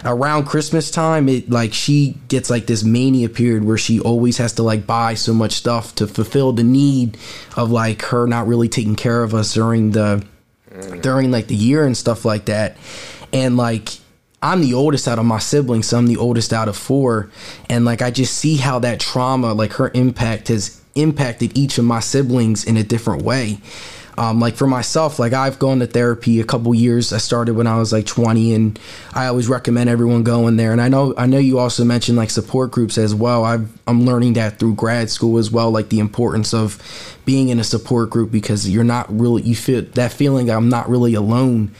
around 0.04 0.46
Christmas 0.46 0.90
time, 0.90 1.28
it 1.28 1.50
like 1.50 1.74
she 1.74 2.16
gets 2.28 2.48
like 2.48 2.66
this 2.66 2.84
mania 2.84 3.28
period 3.28 3.64
where 3.64 3.78
she 3.78 4.00
always 4.00 4.38
has 4.38 4.54
to 4.54 4.62
like 4.62 4.86
buy 4.86 5.14
so 5.14 5.34
much 5.34 5.52
stuff 5.52 5.94
to 5.96 6.06
fulfill 6.06 6.52
the 6.52 6.64
need 6.64 7.18
of 7.56 7.70
like 7.70 8.02
her 8.02 8.26
not 8.26 8.46
really 8.46 8.68
taking 8.68 8.96
care 8.96 9.22
of 9.22 9.34
us 9.34 9.52
during 9.52 9.90
the 9.90 10.24
mm. 10.74 11.02
during 11.02 11.30
like 11.30 11.46
the 11.46 11.54
year 11.54 11.84
and 11.86 11.96
stuff 11.96 12.24
like 12.24 12.46
that. 12.46 12.76
And 13.32 13.56
like 13.56 13.88
I'm 14.42 14.60
the 14.60 14.74
oldest 14.74 15.08
out 15.08 15.18
of 15.18 15.24
my 15.24 15.38
siblings, 15.38 15.86
so 15.86 15.96
I'm 15.96 16.06
the 16.06 16.18
oldest 16.18 16.52
out 16.52 16.68
of 16.68 16.76
four. 16.76 17.30
And 17.70 17.84
like 17.84 18.02
I 18.02 18.10
just 18.10 18.36
see 18.36 18.56
how 18.56 18.78
that 18.80 19.00
trauma, 19.00 19.54
like 19.54 19.72
her 19.74 19.90
impact 19.94 20.48
has 20.48 20.82
impacted 20.94 21.56
each 21.56 21.78
of 21.78 21.84
my 21.84 22.00
siblings 22.00 22.64
in 22.64 22.76
a 22.76 22.82
different 22.82 23.22
way. 23.22 23.58
Um, 24.16 24.38
like 24.38 24.54
for 24.54 24.66
myself, 24.66 25.18
like 25.18 25.32
I've 25.32 25.58
gone 25.58 25.80
to 25.80 25.86
therapy 25.86 26.40
a 26.40 26.44
couple 26.44 26.74
years. 26.74 27.12
I 27.12 27.18
started 27.18 27.54
when 27.54 27.66
I 27.66 27.78
was 27.78 27.92
like 27.92 28.06
20, 28.06 28.54
and 28.54 28.78
I 29.12 29.26
always 29.26 29.48
recommend 29.48 29.90
everyone 29.90 30.22
going 30.22 30.56
there. 30.56 30.72
And 30.72 30.80
I 30.80 30.88
know 30.88 31.14
I 31.16 31.26
know 31.26 31.38
you 31.38 31.58
also 31.58 31.84
mentioned 31.84 32.16
like 32.16 32.30
support 32.30 32.70
groups 32.70 32.96
as 32.96 33.14
well. 33.14 33.44
I've, 33.44 33.68
I'm 33.86 34.04
learning 34.04 34.34
that 34.34 34.58
through 34.58 34.76
grad 34.76 35.10
school 35.10 35.38
as 35.38 35.50
well, 35.50 35.70
like 35.70 35.88
the 35.88 35.98
importance 35.98 36.54
of 36.54 36.80
being 37.24 37.48
in 37.48 37.58
a 37.58 37.64
support 37.64 38.10
group 38.10 38.30
because 38.30 38.68
you're 38.68 38.84
not 38.84 39.06
really 39.10 39.42
you 39.42 39.56
feel 39.56 39.82
that 39.82 40.12
feeling 40.12 40.50
I'm 40.50 40.68
not 40.68 40.88
really 40.88 41.14
alone. 41.14 41.72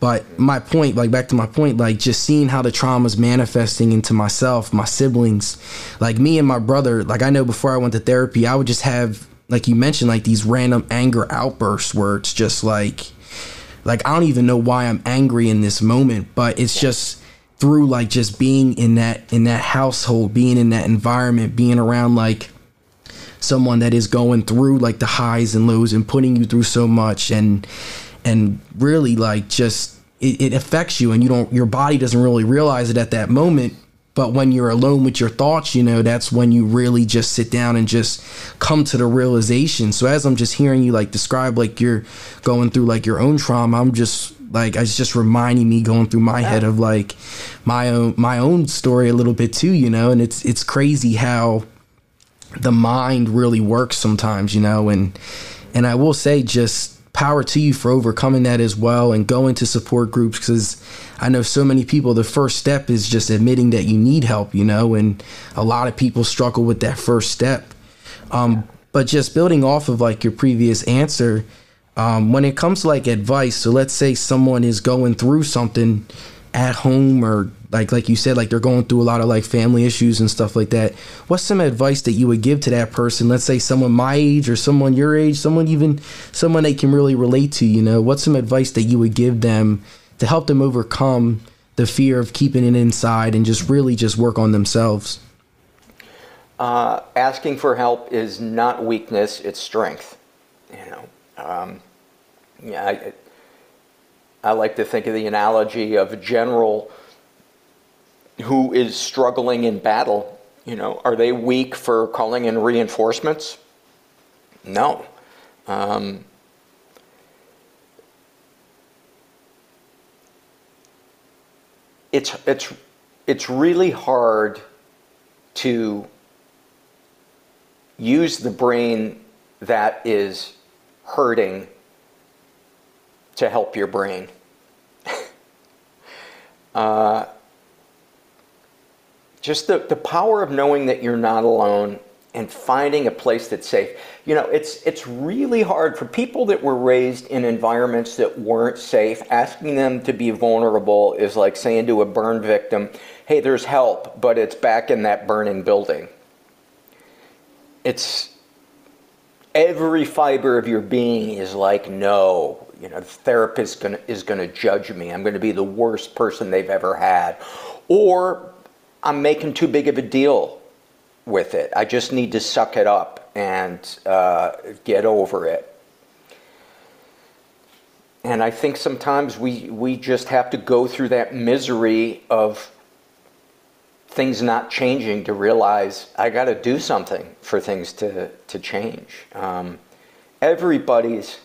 But 0.00 0.38
my 0.38 0.60
point, 0.60 0.96
like 0.96 1.10
back 1.10 1.28
to 1.28 1.34
my 1.34 1.46
point, 1.46 1.76
like 1.76 1.98
just 1.98 2.24
seeing 2.24 2.48
how 2.48 2.62
the 2.62 2.72
trauma 2.72 3.04
is 3.04 3.18
manifesting 3.18 3.92
into 3.92 4.14
myself, 4.14 4.72
my 4.72 4.86
siblings, 4.86 5.58
like 6.00 6.18
me 6.18 6.38
and 6.38 6.48
my 6.48 6.58
brother. 6.58 7.04
Like 7.04 7.22
I 7.22 7.28
know 7.28 7.44
before 7.44 7.74
I 7.74 7.76
went 7.76 7.92
to 7.92 8.00
therapy, 8.00 8.46
I 8.46 8.54
would 8.54 8.66
just 8.66 8.80
have 8.80 9.28
like 9.50 9.68
you 9.68 9.74
mentioned, 9.74 10.08
like 10.08 10.24
these 10.24 10.44
random 10.44 10.86
anger 10.90 11.30
outbursts 11.30 11.94
where 11.94 12.16
it's 12.16 12.32
just 12.32 12.64
like, 12.64 13.06
like 13.84 14.06
I 14.06 14.14
don't 14.14 14.28
even 14.28 14.46
know 14.46 14.56
why 14.56 14.84
I'm 14.86 15.02
angry 15.04 15.50
in 15.50 15.60
this 15.60 15.82
moment, 15.82 16.28
but 16.34 16.58
it's 16.58 16.80
just 16.80 17.20
through 17.58 17.86
like 17.86 18.08
just 18.08 18.38
being 18.38 18.76
in 18.78 18.94
that 18.94 19.30
in 19.32 19.44
that 19.44 19.60
household, 19.60 20.32
being 20.32 20.56
in 20.56 20.70
that 20.70 20.86
environment, 20.86 21.56
being 21.56 21.78
around 21.78 22.14
like 22.14 22.48
someone 23.40 23.80
that 23.80 23.92
is 23.92 24.06
going 24.06 24.42
through 24.42 24.78
like 24.78 24.98
the 24.98 25.06
highs 25.06 25.54
and 25.54 25.66
lows 25.66 25.92
and 25.92 26.06
putting 26.06 26.36
you 26.36 26.44
through 26.44 26.62
so 26.62 26.86
much 26.86 27.30
and 27.30 27.66
and 28.24 28.60
really 28.78 29.16
like 29.16 29.48
just 29.48 29.98
it, 30.20 30.40
it 30.40 30.52
affects 30.52 31.00
you 31.00 31.12
and 31.12 31.22
you 31.22 31.28
don't 31.28 31.52
your 31.52 31.66
body 31.66 31.98
doesn't 31.98 32.22
really 32.22 32.44
realize 32.44 32.90
it 32.90 32.96
at 32.96 33.10
that 33.10 33.30
moment 33.30 33.74
but 34.14 34.32
when 34.32 34.52
you're 34.52 34.70
alone 34.70 35.04
with 35.04 35.20
your 35.20 35.28
thoughts, 35.28 35.74
you 35.74 35.82
know, 35.82 36.02
that's 36.02 36.32
when 36.32 36.50
you 36.50 36.66
really 36.66 37.06
just 37.06 37.32
sit 37.32 37.50
down 37.50 37.76
and 37.76 37.86
just 37.86 38.22
come 38.58 38.84
to 38.84 38.96
the 38.96 39.06
realization. 39.06 39.92
So 39.92 40.06
as 40.06 40.26
I'm 40.26 40.36
just 40.36 40.54
hearing 40.54 40.82
you 40.82 40.92
like 40.92 41.10
describe 41.10 41.56
like 41.56 41.80
you're 41.80 42.04
going 42.42 42.70
through 42.70 42.86
like 42.86 43.06
your 43.06 43.20
own 43.20 43.36
trauma, 43.36 43.80
I'm 43.80 43.92
just 43.92 44.34
like 44.50 44.74
it's 44.74 44.96
just 44.96 45.14
reminding 45.14 45.68
me 45.68 45.80
going 45.80 46.08
through 46.08 46.20
my 46.20 46.40
head 46.40 46.64
of 46.64 46.78
like 46.78 47.14
my 47.64 47.88
own 47.88 48.14
my 48.16 48.38
own 48.38 48.66
story 48.66 49.08
a 49.08 49.14
little 49.14 49.34
bit 49.34 49.52
too, 49.52 49.72
you 49.72 49.88
know, 49.88 50.10
and 50.10 50.20
it's 50.20 50.44
it's 50.44 50.64
crazy 50.64 51.14
how 51.14 51.64
the 52.58 52.72
mind 52.72 53.28
really 53.28 53.60
works 53.60 53.96
sometimes, 53.96 54.54
you 54.54 54.60
know, 54.60 54.88
and 54.88 55.16
and 55.72 55.86
I 55.86 55.94
will 55.94 56.14
say 56.14 56.42
just 56.42 56.99
power 57.12 57.42
to 57.42 57.60
you 57.60 57.74
for 57.74 57.90
overcoming 57.90 58.44
that 58.44 58.60
as 58.60 58.76
well 58.76 59.12
and 59.12 59.26
going 59.26 59.54
to 59.56 59.66
support 59.66 60.10
groups 60.10 60.38
because 60.38 60.82
I 61.20 61.28
know 61.28 61.42
so 61.42 61.64
many 61.64 61.84
people 61.84 62.14
the 62.14 62.24
first 62.24 62.58
step 62.58 62.88
is 62.88 63.08
just 63.08 63.30
admitting 63.30 63.70
that 63.70 63.84
you 63.84 63.98
need 63.98 64.24
help, 64.24 64.54
you 64.54 64.64
know, 64.64 64.94
and 64.94 65.22
a 65.56 65.64
lot 65.64 65.88
of 65.88 65.96
people 65.96 66.24
struggle 66.24 66.64
with 66.64 66.80
that 66.80 66.98
first 66.98 67.30
step. 67.30 67.74
Um, 68.30 68.68
but 68.92 69.06
just 69.06 69.34
building 69.34 69.64
off 69.64 69.88
of 69.88 70.00
like 70.00 70.24
your 70.24 70.32
previous 70.32 70.82
answer, 70.84 71.44
um, 71.96 72.32
when 72.32 72.44
it 72.44 72.56
comes 72.56 72.82
to 72.82 72.88
like 72.88 73.06
advice, 73.06 73.56
so 73.56 73.70
let's 73.70 73.92
say 73.92 74.14
someone 74.14 74.64
is 74.64 74.80
going 74.80 75.14
through 75.14 75.42
something 75.42 76.06
at 76.52 76.74
home 76.74 77.24
or 77.24 77.50
like 77.70 77.92
like 77.92 78.08
you 78.08 78.16
said 78.16 78.36
like 78.36 78.50
they're 78.50 78.58
going 78.58 78.84
through 78.84 79.00
a 79.00 79.04
lot 79.04 79.20
of 79.20 79.28
like 79.28 79.44
family 79.44 79.84
issues 79.84 80.20
and 80.20 80.30
stuff 80.30 80.56
like 80.56 80.70
that. 80.70 80.94
What's 81.28 81.42
some 81.42 81.60
advice 81.60 82.02
that 82.02 82.12
you 82.12 82.26
would 82.26 82.42
give 82.42 82.60
to 82.62 82.70
that 82.70 82.90
person? 82.90 83.28
Let's 83.28 83.44
say 83.44 83.58
someone 83.58 83.92
my 83.92 84.14
age 84.14 84.48
or 84.48 84.56
someone 84.56 84.94
your 84.94 85.16
age 85.16 85.36
someone 85.36 85.68
even 85.68 85.98
someone 86.32 86.64
they 86.64 86.74
can 86.74 86.92
really 86.92 87.14
relate 87.14 87.52
to 87.52 87.66
you 87.66 87.82
know? 87.82 88.00
What's 88.00 88.22
some 88.22 88.36
advice 88.36 88.72
that 88.72 88.82
you 88.82 88.98
would 88.98 89.14
give 89.14 89.40
them 89.40 89.82
to 90.18 90.26
help 90.26 90.46
them 90.48 90.60
overcome 90.60 91.40
the 91.76 91.86
fear 91.86 92.18
of 92.18 92.32
keeping 92.32 92.64
it 92.64 92.76
inside 92.76 93.34
and 93.34 93.46
just 93.46 93.68
really 93.68 93.94
just 93.94 94.16
work 94.16 94.38
on 94.38 94.52
themselves? 94.52 95.20
Uh, 96.58 97.00
asking 97.16 97.56
for 97.56 97.76
help 97.76 98.12
is 98.12 98.40
not 98.40 98.84
weakness 98.84 99.40
it's 99.40 99.60
strength 99.60 100.18
you 100.70 100.90
know? 100.90 101.08
Um, 101.36 101.80
yeah 102.62 102.86
I, 102.86 103.12
I 104.42 104.52
like 104.52 104.76
to 104.76 104.84
think 104.84 105.06
of 105.06 105.14
the 105.14 105.26
analogy 105.26 105.96
of 105.96 106.12
a 106.12 106.16
general 106.16 106.90
who 108.42 108.72
is 108.72 108.96
struggling 108.96 109.64
in 109.64 109.78
battle. 109.78 110.38
You 110.64 110.76
know, 110.76 111.00
are 111.04 111.16
they 111.16 111.32
weak 111.32 111.74
for 111.74 112.08
calling 112.08 112.46
in 112.46 112.58
reinforcements? 112.58 113.58
No. 114.64 115.04
Um, 115.66 116.24
it's 122.12 122.36
it's 122.46 122.72
it's 123.26 123.50
really 123.50 123.90
hard 123.90 124.60
to 125.54 126.06
use 127.98 128.38
the 128.38 128.50
brain 128.50 129.22
that 129.60 130.00
is 130.04 130.54
hurting 131.04 131.68
to 133.40 133.48
help 133.48 133.74
your 133.74 133.86
brain. 133.86 134.28
uh, 136.74 137.24
just 139.40 139.66
the, 139.66 139.78
the 139.78 139.96
power 139.96 140.42
of 140.42 140.50
knowing 140.50 140.86
that 140.86 141.02
you're 141.02 141.16
not 141.16 141.44
alone 141.44 141.98
and 142.34 142.50
finding 142.50 143.06
a 143.06 143.10
place 143.10 143.48
that's 143.48 143.66
safe. 143.66 143.98
You 144.26 144.34
know, 144.34 144.44
it's 144.44 144.82
it's 144.82 145.06
really 145.06 145.62
hard 145.62 145.98
for 145.98 146.04
people 146.04 146.46
that 146.46 146.62
were 146.62 146.76
raised 146.76 147.26
in 147.28 147.44
environments 147.44 148.16
that 148.16 148.38
weren't 148.38 148.78
safe. 148.78 149.22
Asking 149.30 149.74
them 149.74 150.02
to 150.02 150.12
be 150.12 150.30
vulnerable 150.30 151.14
is 151.14 151.34
like 151.34 151.56
saying 151.56 151.86
to 151.86 152.02
a 152.02 152.06
burn 152.06 152.42
victim, 152.42 152.90
"Hey, 153.26 153.40
there's 153.40 153.64
help, 153.64 154.20
but 154.20 154.38
it's 154.38 154.54
back 154.54 154.90
in 154.90 155.02
that 155.02 155.26
burning 155.26 155.62
building." 155.62 156.08
It's 157.82 158.28
every 159.54 160.04
fiber 160.04 160.58
of 160.58 160.68
your 160.68 160.82
being 160.82 161.38
is 161.38 161.54
like, 161.54 161.90
"No, 161.90 162.68
you 162.80 162.88
know, 162.88 163.00
the 163.00 163.06
therapist 163.06 163.80
gonna, 163.80 163.98
is 164.06 164.22
going 164.22 164.40
to 164.40 164.48
judge 164.48 164.90
me. 164.90 165.10
I'm 165.10 165.22
going 165.22 165.34
to 165.34 165.40
be 165.40 165.52
the 165.52 165.62
worst 165.62 166.14
person 166.14 166.50
they've 166.50 166.70
ever 166.70 166.94
had." 166.94 167.36
Or 167.88 168.52
I'm 169.02 169.22
making 169.22 169.54
too 169.54 169.68
big 169.68 169.88
of 169.88 169.98
a 169.98 170.02
deal 170.02 170.60
with 171.26 171.54
it. 171.54 171.72
I 171.76 171.84
just 171.84 172.12
need 172.12 172.32
to 172.32 172.40
suck 172.40 172.76
it 172.76 172.86
up 172.86 173.30
and 173.34 173.98
uh, 174.06 174.52
get 174.84 175.04
over 175.04 175.46
it. 175.46 175.66
And 178.22 178.42
I 178.42 178.50
think 178.50 178.76
sometimes 178.76 179.38
we, 179.38 179.70
we 179.70 179.96
just 179.96 180.28
have 180.28 180.50
to 180.50 180.58
go 180.58 180.86
through 180.86 181.08
that 181.08 181.34
misery 181.34 182.22
of 182.28 182.70
things 184.08 184.42
not 184.42 184.70
changing 184.70 185.24
to 185.24 185.32
realize 185.32 186.10
I 186.16 186.28
got 186.28 186.44
to 186.44 186.60
do 186.60 186.78
something 186.78 187.34
for 187.40 187.60
things 187.60 187.92
to, 187.94 188.28
to 188.28 188.58
change. 188.58 189.08
Um, 189.34 189.78
everybody's 190.42 191.38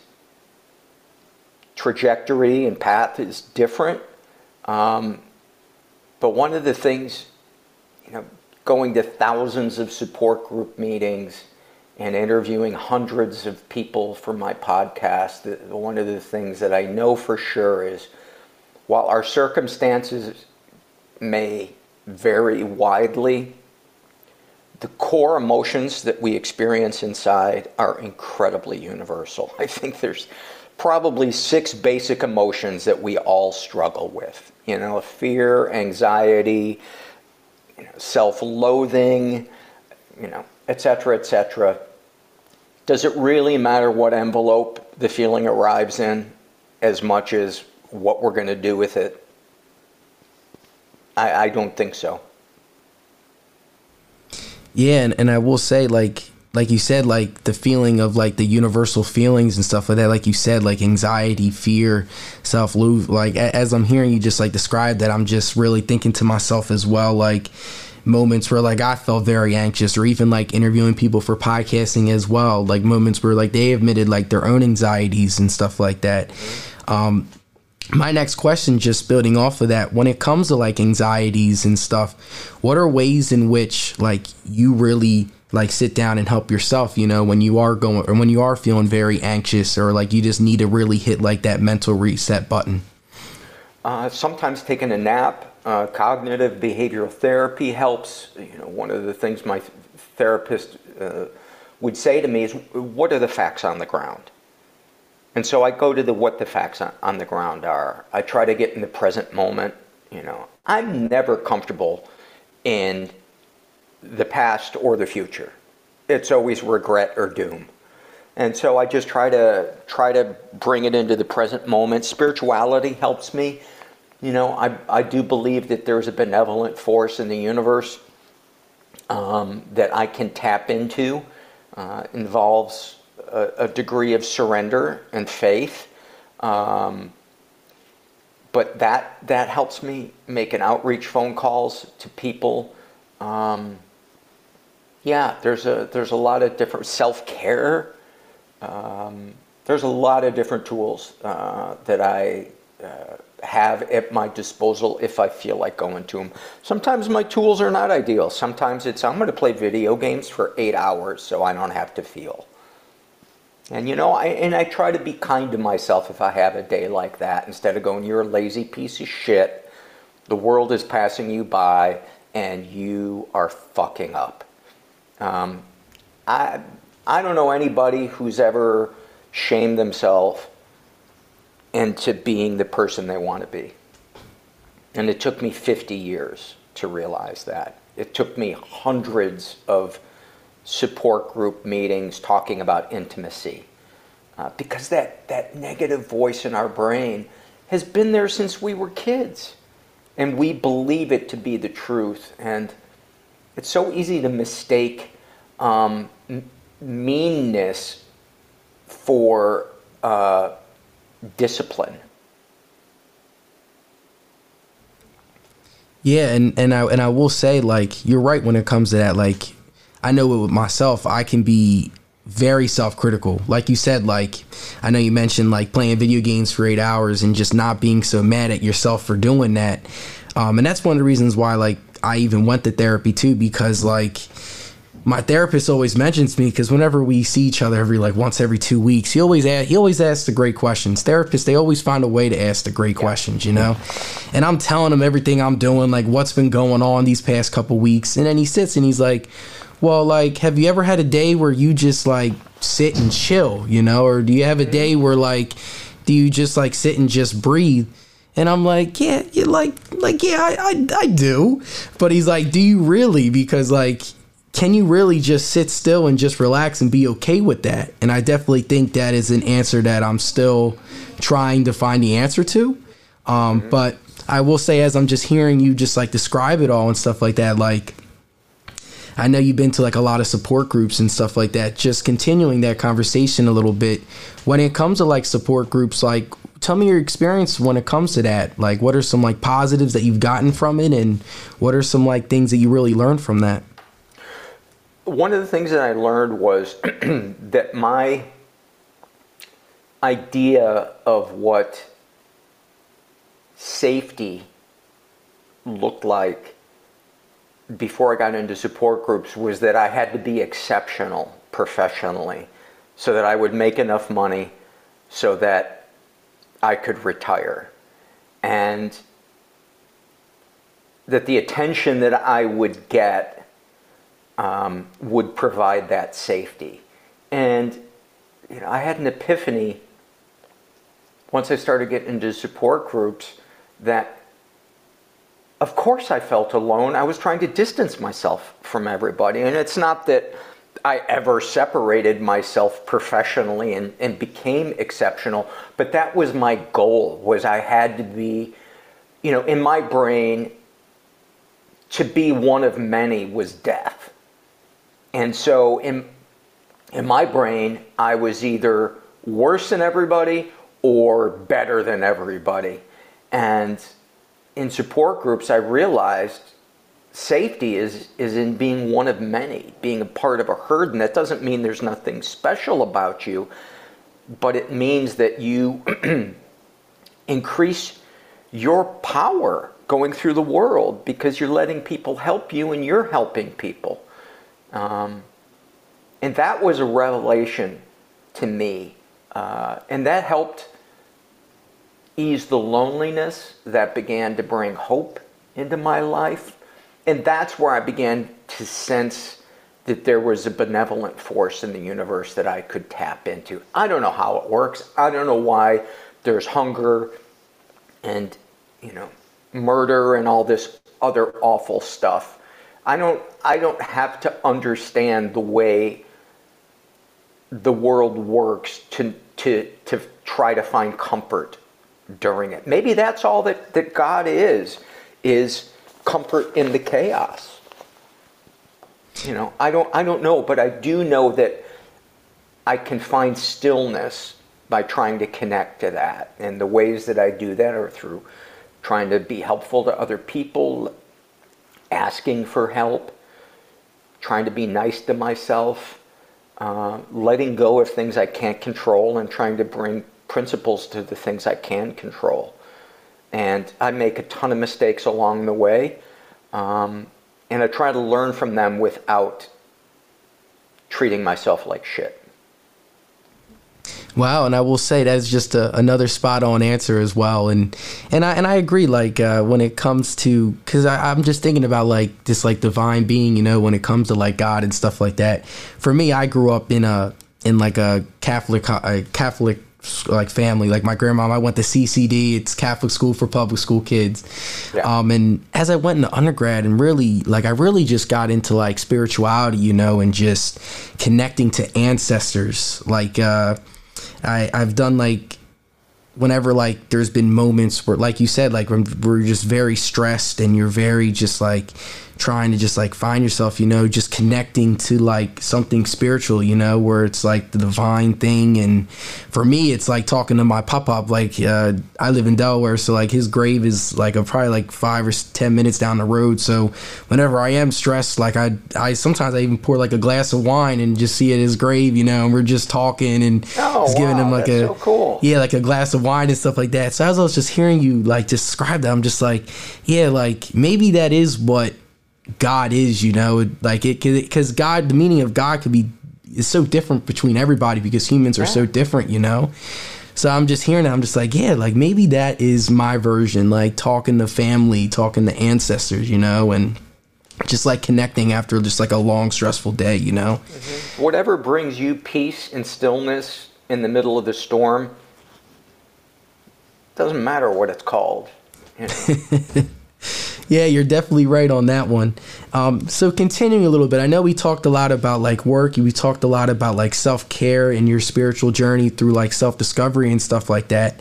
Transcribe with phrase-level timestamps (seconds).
[1.76, 4.00] trajectory and path is different.
[4.64, 5.20] Um,
[6.18, 7.26] but one of the things,
[8.06, 8.24] you know,
[8.64, 11.44] going to thousands of support group meetings
[11.98, 17.14] and interviewing hundreds of people for my podcast, one of the things that I know
[17.14, 18.08] for sure is
[18.86, 20.46] while our circumstances
[21.20, 21.70] may
[22.06, 23.54] vary widely,
[24.80, 29.54] the core emotions that we experience inside are incredibly universal.
[29.58, 30.26] I think there's
[30.78, 34.52] probably six basic emotions that we all struggle with.
[34.66, 36.80] You know, fear, anxiety,
[37.78, 39.48] you know, self-loathing,
[40.20, 41.78] you know, etc., etc.
[42.86, 46.30] Does it really matter what envelope the feeling arrives in
[46.82, 49.22] as much as what we're going to do with it?
[51.16, 52.20] I, I don't think so.
[54.74, 58.36] Yeah, and, and I will say, like, like you said, like the feeling of like
[58.36, 60.08] the universal feelings and stuff like that.
[60.08, 62.08] Like you said, like anxiety, fear,
[62.42, 63.08] self lose.
[63.08, 66.70] Like as I'm hearing you just like describe that, I'm just really thinking to myself
[66.70, 67.50] as well, like
[68.06, 72.26] moments where like I felt very anxious, or even like interviewing people for podcasting as
[72.26, 72.64] well.
[72.64, 76.30] Like moments where like they admitted like their own anxieties and stuff like that.
[76.88, 77.28] Um,
[77.90, 81.78] my next question just building off of that when it comes to like anxieties and
[81.78, 86.96] stuff what are ways in which like you really like sit down and help yourself
[86.96, 90.12] you know when you are going or when you are feeling very anxious or like
[90.12, 92.82] you just need to really hit like that mental reset button.
[93.84, 95.52] Uh, sometimes taking a nap.
[95.64, 98.28] Uh, cognitive behavioral therapy helps.
[98.38, 99.58] You know one of the things my
[100.16, 101.24] therapist uh,
[101.80, 104.30] would say to me is what are the facts on the ground?
[105.34, 108.04] And so i go to the what the facts on, on the ground are.
[108.12, 109.74] I try to get in the present moment
[110.10, 110.48] you know.
[110.66, 112.08] I'm never comfortable
[112.64, 113.10] in
[114.02, 115.52] the past or the future.
[116.08, 117.68] It's always regret or doom.
[118.36, 122.04] And so I just try to try to bring it into the present moment.
[122.04, 123.60] Spirituality helps me.
[124.20, 127.98] You know, I, I do believe that there's a benevolent force in the universe
[129.08, 131.22] um, that I can tap into.
[131.76, 132.96] Uh, involves
[133.30, 135.88] a, a, degree of surrender and faith.
[136.40, 137.12] Um,
[138.52, 142.74] but that that helps me make an outreach phone calls to people.
[143.20, 143.78] Um,
[145.06, 147.94] yeah, there's a there's a lot of different self care.
[148.60, 152.48] Um, there's a lot of different tools uh, that I
[152.82, 156.32] uh, have at my disposal if I feel like going to them.
[156.64, 158.30] Sometimes my tools are not ideal.
[158.30, 161.94] Sometimes it's I'm going to play video games for eight hours so I don't have
[161.94, 162.44] to feel.
[163.70, 166.56] And you know, I and I try to be kind to myself if I have
[166.56, 169.70] a day like that instead of going, "You're a lazy piece of shit.
[170.24, 172.00] The world is passing you by,
[172.34, 174.45] and you are fucking up."
[175.20, 175.62] Um,
[176.26, 176.60] I,
[177.06, 178.92] I don't know anybody who's ever
[179.30, 180.40] shamed themselves
[181.72, 183.74] into being the person they want to be.
[184.94, 187.78] And it took me 50 years to realize that.
[187.96, 190.00] It took me hundreds of
[190.64, 193.64] support group meetings talking about intimacy.
[194.38, 197.26] Uh, because that, that negative voice in our brain
[197.68, 199.56] has been there since we were kids.
[200.16, 202.32] And we believe it to be the truth.
[202.38, 202.72] And
[203.56, 205.10] it's so easy to mistake
[205.58, 206.10] um,
[206.80, 208.04] meanness
[208.86, 209.66] for
[210.02, 210.54] uh,
[211.36, 211.98] discipline.
[216.02, 218.96] Yeah, and and I and I will say like you're right when it comes to
[218.98, 219.16] that.
[219.16, 219.54] Like
[220.04, 221.90] I know with myself, I can be
[222.26, 223.42] very self-critical.
[223.48, 224.44] Like you said, like
[224.82, 228.04] I know you mentioned like playing video games for eight hours and just not being
[228.04, 229.84] so mad at yourself for doing that.
[230.36, 233.34] Um, and that's one of the reasons why like I even went to therapy too
[233.34, 234.18] because like
[235.06, 238.58] my therapist always mentions me because whenever we see each other every like once every
[238.58, 241.04] two weeks, he always ask, he always asks the great questions.
[241.04, 243.02] Therapists they always find a way to ask the great yeah.
[243.02, 243.76] questions, you know.
[244.32, 247.78] And I'm telling him everything I'm doing, like what's been going on these past couple
[247.78, 249.28] weeks, and then he sits and he's like,
[249.80, 253.64] "Well, like, have you ever had a day where you just like sit and chill,
[253.68, 254.72] you know, or do you have a mm-hmm.
[254.72, 255.52] day where like,
[256.04, 257.86] do you just like sit and just breathe?"
[258.36, 261.62] And I'm like, yeah, you like, like, yeah, I, I, I do.
[261.98, 263.30] But he's like, do you really?
[263.30, 264.02] Because like,
[264.52, 267.92] can you really just sit still and just relax and be okay with that?
[268.00, 270.78] And I definitely think that is an answer that I'm still
[271.20, 272.78] trying to find the answer to.
[273.26, 273.70] Um, mm-hmm.
[273.70, 276.96] But I will say, as I'm just hearing you just like describe it all and
[276.96, 277.94] stuff like that, like
[279.16, 281.76] I know you've been to like a lot of support groups and stuff like that.
[281.76, 284.02] Just continuing that conversation a little bit.
[284.44, 288.14] When it comes to like support groups, like tell me your experience when it comes
[288.14, 288.58] to that.
[288.58, 291.20] Like, what are some like positives that you've gotten from it, and
[291.58, 293.62] what are some like things that you really learned from that?
[295.06, 298.24] one of the things that I learned was that my
[300.02, 301.88] idea of what
[303.54, 304.44] safety
[305.64, 306.54] looked like
[307.76, 312.48] before I got into support groups was that I had to be exceptional professionally
[312.96, 314.50] so that I would make enough money
[315.08, 315.85] so that
[316.66, 317.70] I could retire.
[318.42, 318.98] And
[321.06, 323.48] that the attention that I would get
[324.36, 326.80] um, would provide that safety.
[327.30, 327.78] And
[328.50, 329.80] you know, I had an epiphany
[331.30, 333.38] once I started getting into support groups
[333.80, 334.20] that,
[335.60, 336.96] of course, I felt alone.
[336.96, 339.42] I was trying to distance myself from everybody.
[339.42, 340.34] And it's not that
[340.86, 347.44] I ever separated myself professionally and, and became exceptional, but that was my goal was
[347.44, 348.54] I had to be,
[349.22, 350.52] you know, in my brain,
[351.90, 354.12] to be one of many was death
[355.16, 356.04] and so in,
[356.92, 358.92] in my brain, I was either
[359.24, 362.82] worse than everybody or better than everybody.
[363.32, 363.82] And
[364.56, 366.42] in support groups, I realized
[367.16, 370.92] safety is, is in being one of many, being a part of a herd.
[370.92, 373.48] And that doesn't mean there's nothing special about you,
[374.38, 375.82] but it means that you
[377.26, 377.98] increase
[378.52, 383.50] your power going through the world because you're letting people help you and you're helping
[383.52, 384.04] people.
[384.74, 385.22] Um,
[386.20, 387.80] and that was a revelation
[388.34, 388.94] to me.
[389.32, 390.68] Uh, and that helped
[392.18, 395.18] ease the loneliness that began to bring hope
[395.54, 396.56] into my life.
[397.06, 399.42] And that's where I began to sense
[399.84, 403.62] that there was a benevolent force in the universe that I could tap into.
[403.74, 404.90] I don't know how it works.
[404.96, 405.82] I don't know why
[406.24, 407.10] there's hunger
[408.02, 408.36] and,
[408.82, 409.08] you know,
[409.52, 412.40] murder and all this other awful stuff.
[412.84, 416.04] I don't I don't have to understand the way
[417.50, 421.58] the world works to to to try to find comfort
[422.20, 422.66] during it.
[422.66, 424.78] Maybe that's all that, that God is,
[425.24, 425.70] is
[426.06, 427.60] comfort in the chaos.
[429.24, 431.62] You know, I don't I don't know, but I do know that
[432.66, 434.36] I can find stillness
[434.68, 436.32] by trying to connect to that.
[436.38, 438.24] And the ways that I do that are through
[438.82, 440.94] trying to be helpful to other people,
[441.90, 443.16] asking for help,
[444.20, 446.00] trying to be nice to myself,
[446.58, 451.16] uh, letting go of things I can't control, and trying to bring principles to the
[451.16, 452.55] things I can control.
[453.32, 455.98] And I make a ton of mistakes along the way,
[456.52, 457.06] um,
[457.50, 459.48] and I try to learn from them without
[460.88, 462.22] treating myself like shit.
[464.16, 467.76] Wow, and I will say that's just a, another spot on answer as well, and
[468.10, 468.86] and I and I agree.
[468.86, 473.04] Like uh, when it comes to, because I'm just thinking about like this like divine
[473.04, 475.46] being, you know, when it comes to like God and stuff like that.
[475.46, 479.58] For me, I grew up in a in like a Catholic a Catholic
[480.08, 480.68] like family.
[480.68, 482.36] Like my grandma, I went to CCD.
[482.36, 484.24] It's Catholic school for public school kids.
[484.74, 484.82] Yeah.
[484.82, 488.54] Um, and as I went into undergrad and really, like, I really just got into
[488.54, 490.58] like spirituality, you know, and just
[490.98, 492.82] connecting to ancestors.
[492.86, 493.56] Like, uh,
[494.22, 495.38] I I've done like
[496.16, 500.40] whenever like there's been moments where like you said like when we're just very stressed
[500.40, 501.70] and you're very just like
[502.18, 506.56] trying to just like find yourself, you know, just connecting to like something spiritual, you
[506.56, 508.56] know, where it's like the divine thing.
[508.58, 511.10] And for me, it's like talking to my pop up.
[511.10, 514.72] Like, uh, I live in Delaware, so like his grave is like a, probably like
[514.72, 516.40] five or 10 minutes down the road.
[516.40, 516.68] So
[517.08, 520.44] whenever I am stressed, like I, I sometimes I even pour like a glass of
[520.44, 523.86] wine and just see at his grave, you know, and we're just talking and oh,
[523.86, 525.20] just giving wow, him like a, so cool.
[525.22, 526.94] yeah, like a glass of wine and stuff like that.
[526.94, 529.44] So as I was just hearing you like describe that, I'm just like,
[529.84, 531.74] yeah, like maybe that is what
[532.38, 535.90] God is, you know, like it because God, the meaning of God could be
[536.34, 538.48] is so different between everybody because humans are yeah.
[538.48, 539.50] so different, you know.
[540.14, 540.92] So I'm just hearing that.
[540.92, 545.26] I'm just like, yeah, like maybe that is my version, like talking to family, talking
[545.26, 546.78] to ancestors, you know, and
[547.46, 550.40] just like connecting after just like a long stressful day, you know.
[550.48, 551.02] Mm-hmm.
[551.02, 554.94] Whatever brings you peace and stillness in the middle of the storm,
[556.96, 558.28] doesn't matter what it's called.
[558.78, 559.66] You know?
[560.48, 562.14] yeah, you're definitely right on that one.
[562.52, 565.76] Um, so continuing a little bit, I know we talked a lot about like work.
[565.76, 569.58] We talked a lot about like self care and your spiritual journey through like self
[569.58, 571.00] discovery and stuff like that.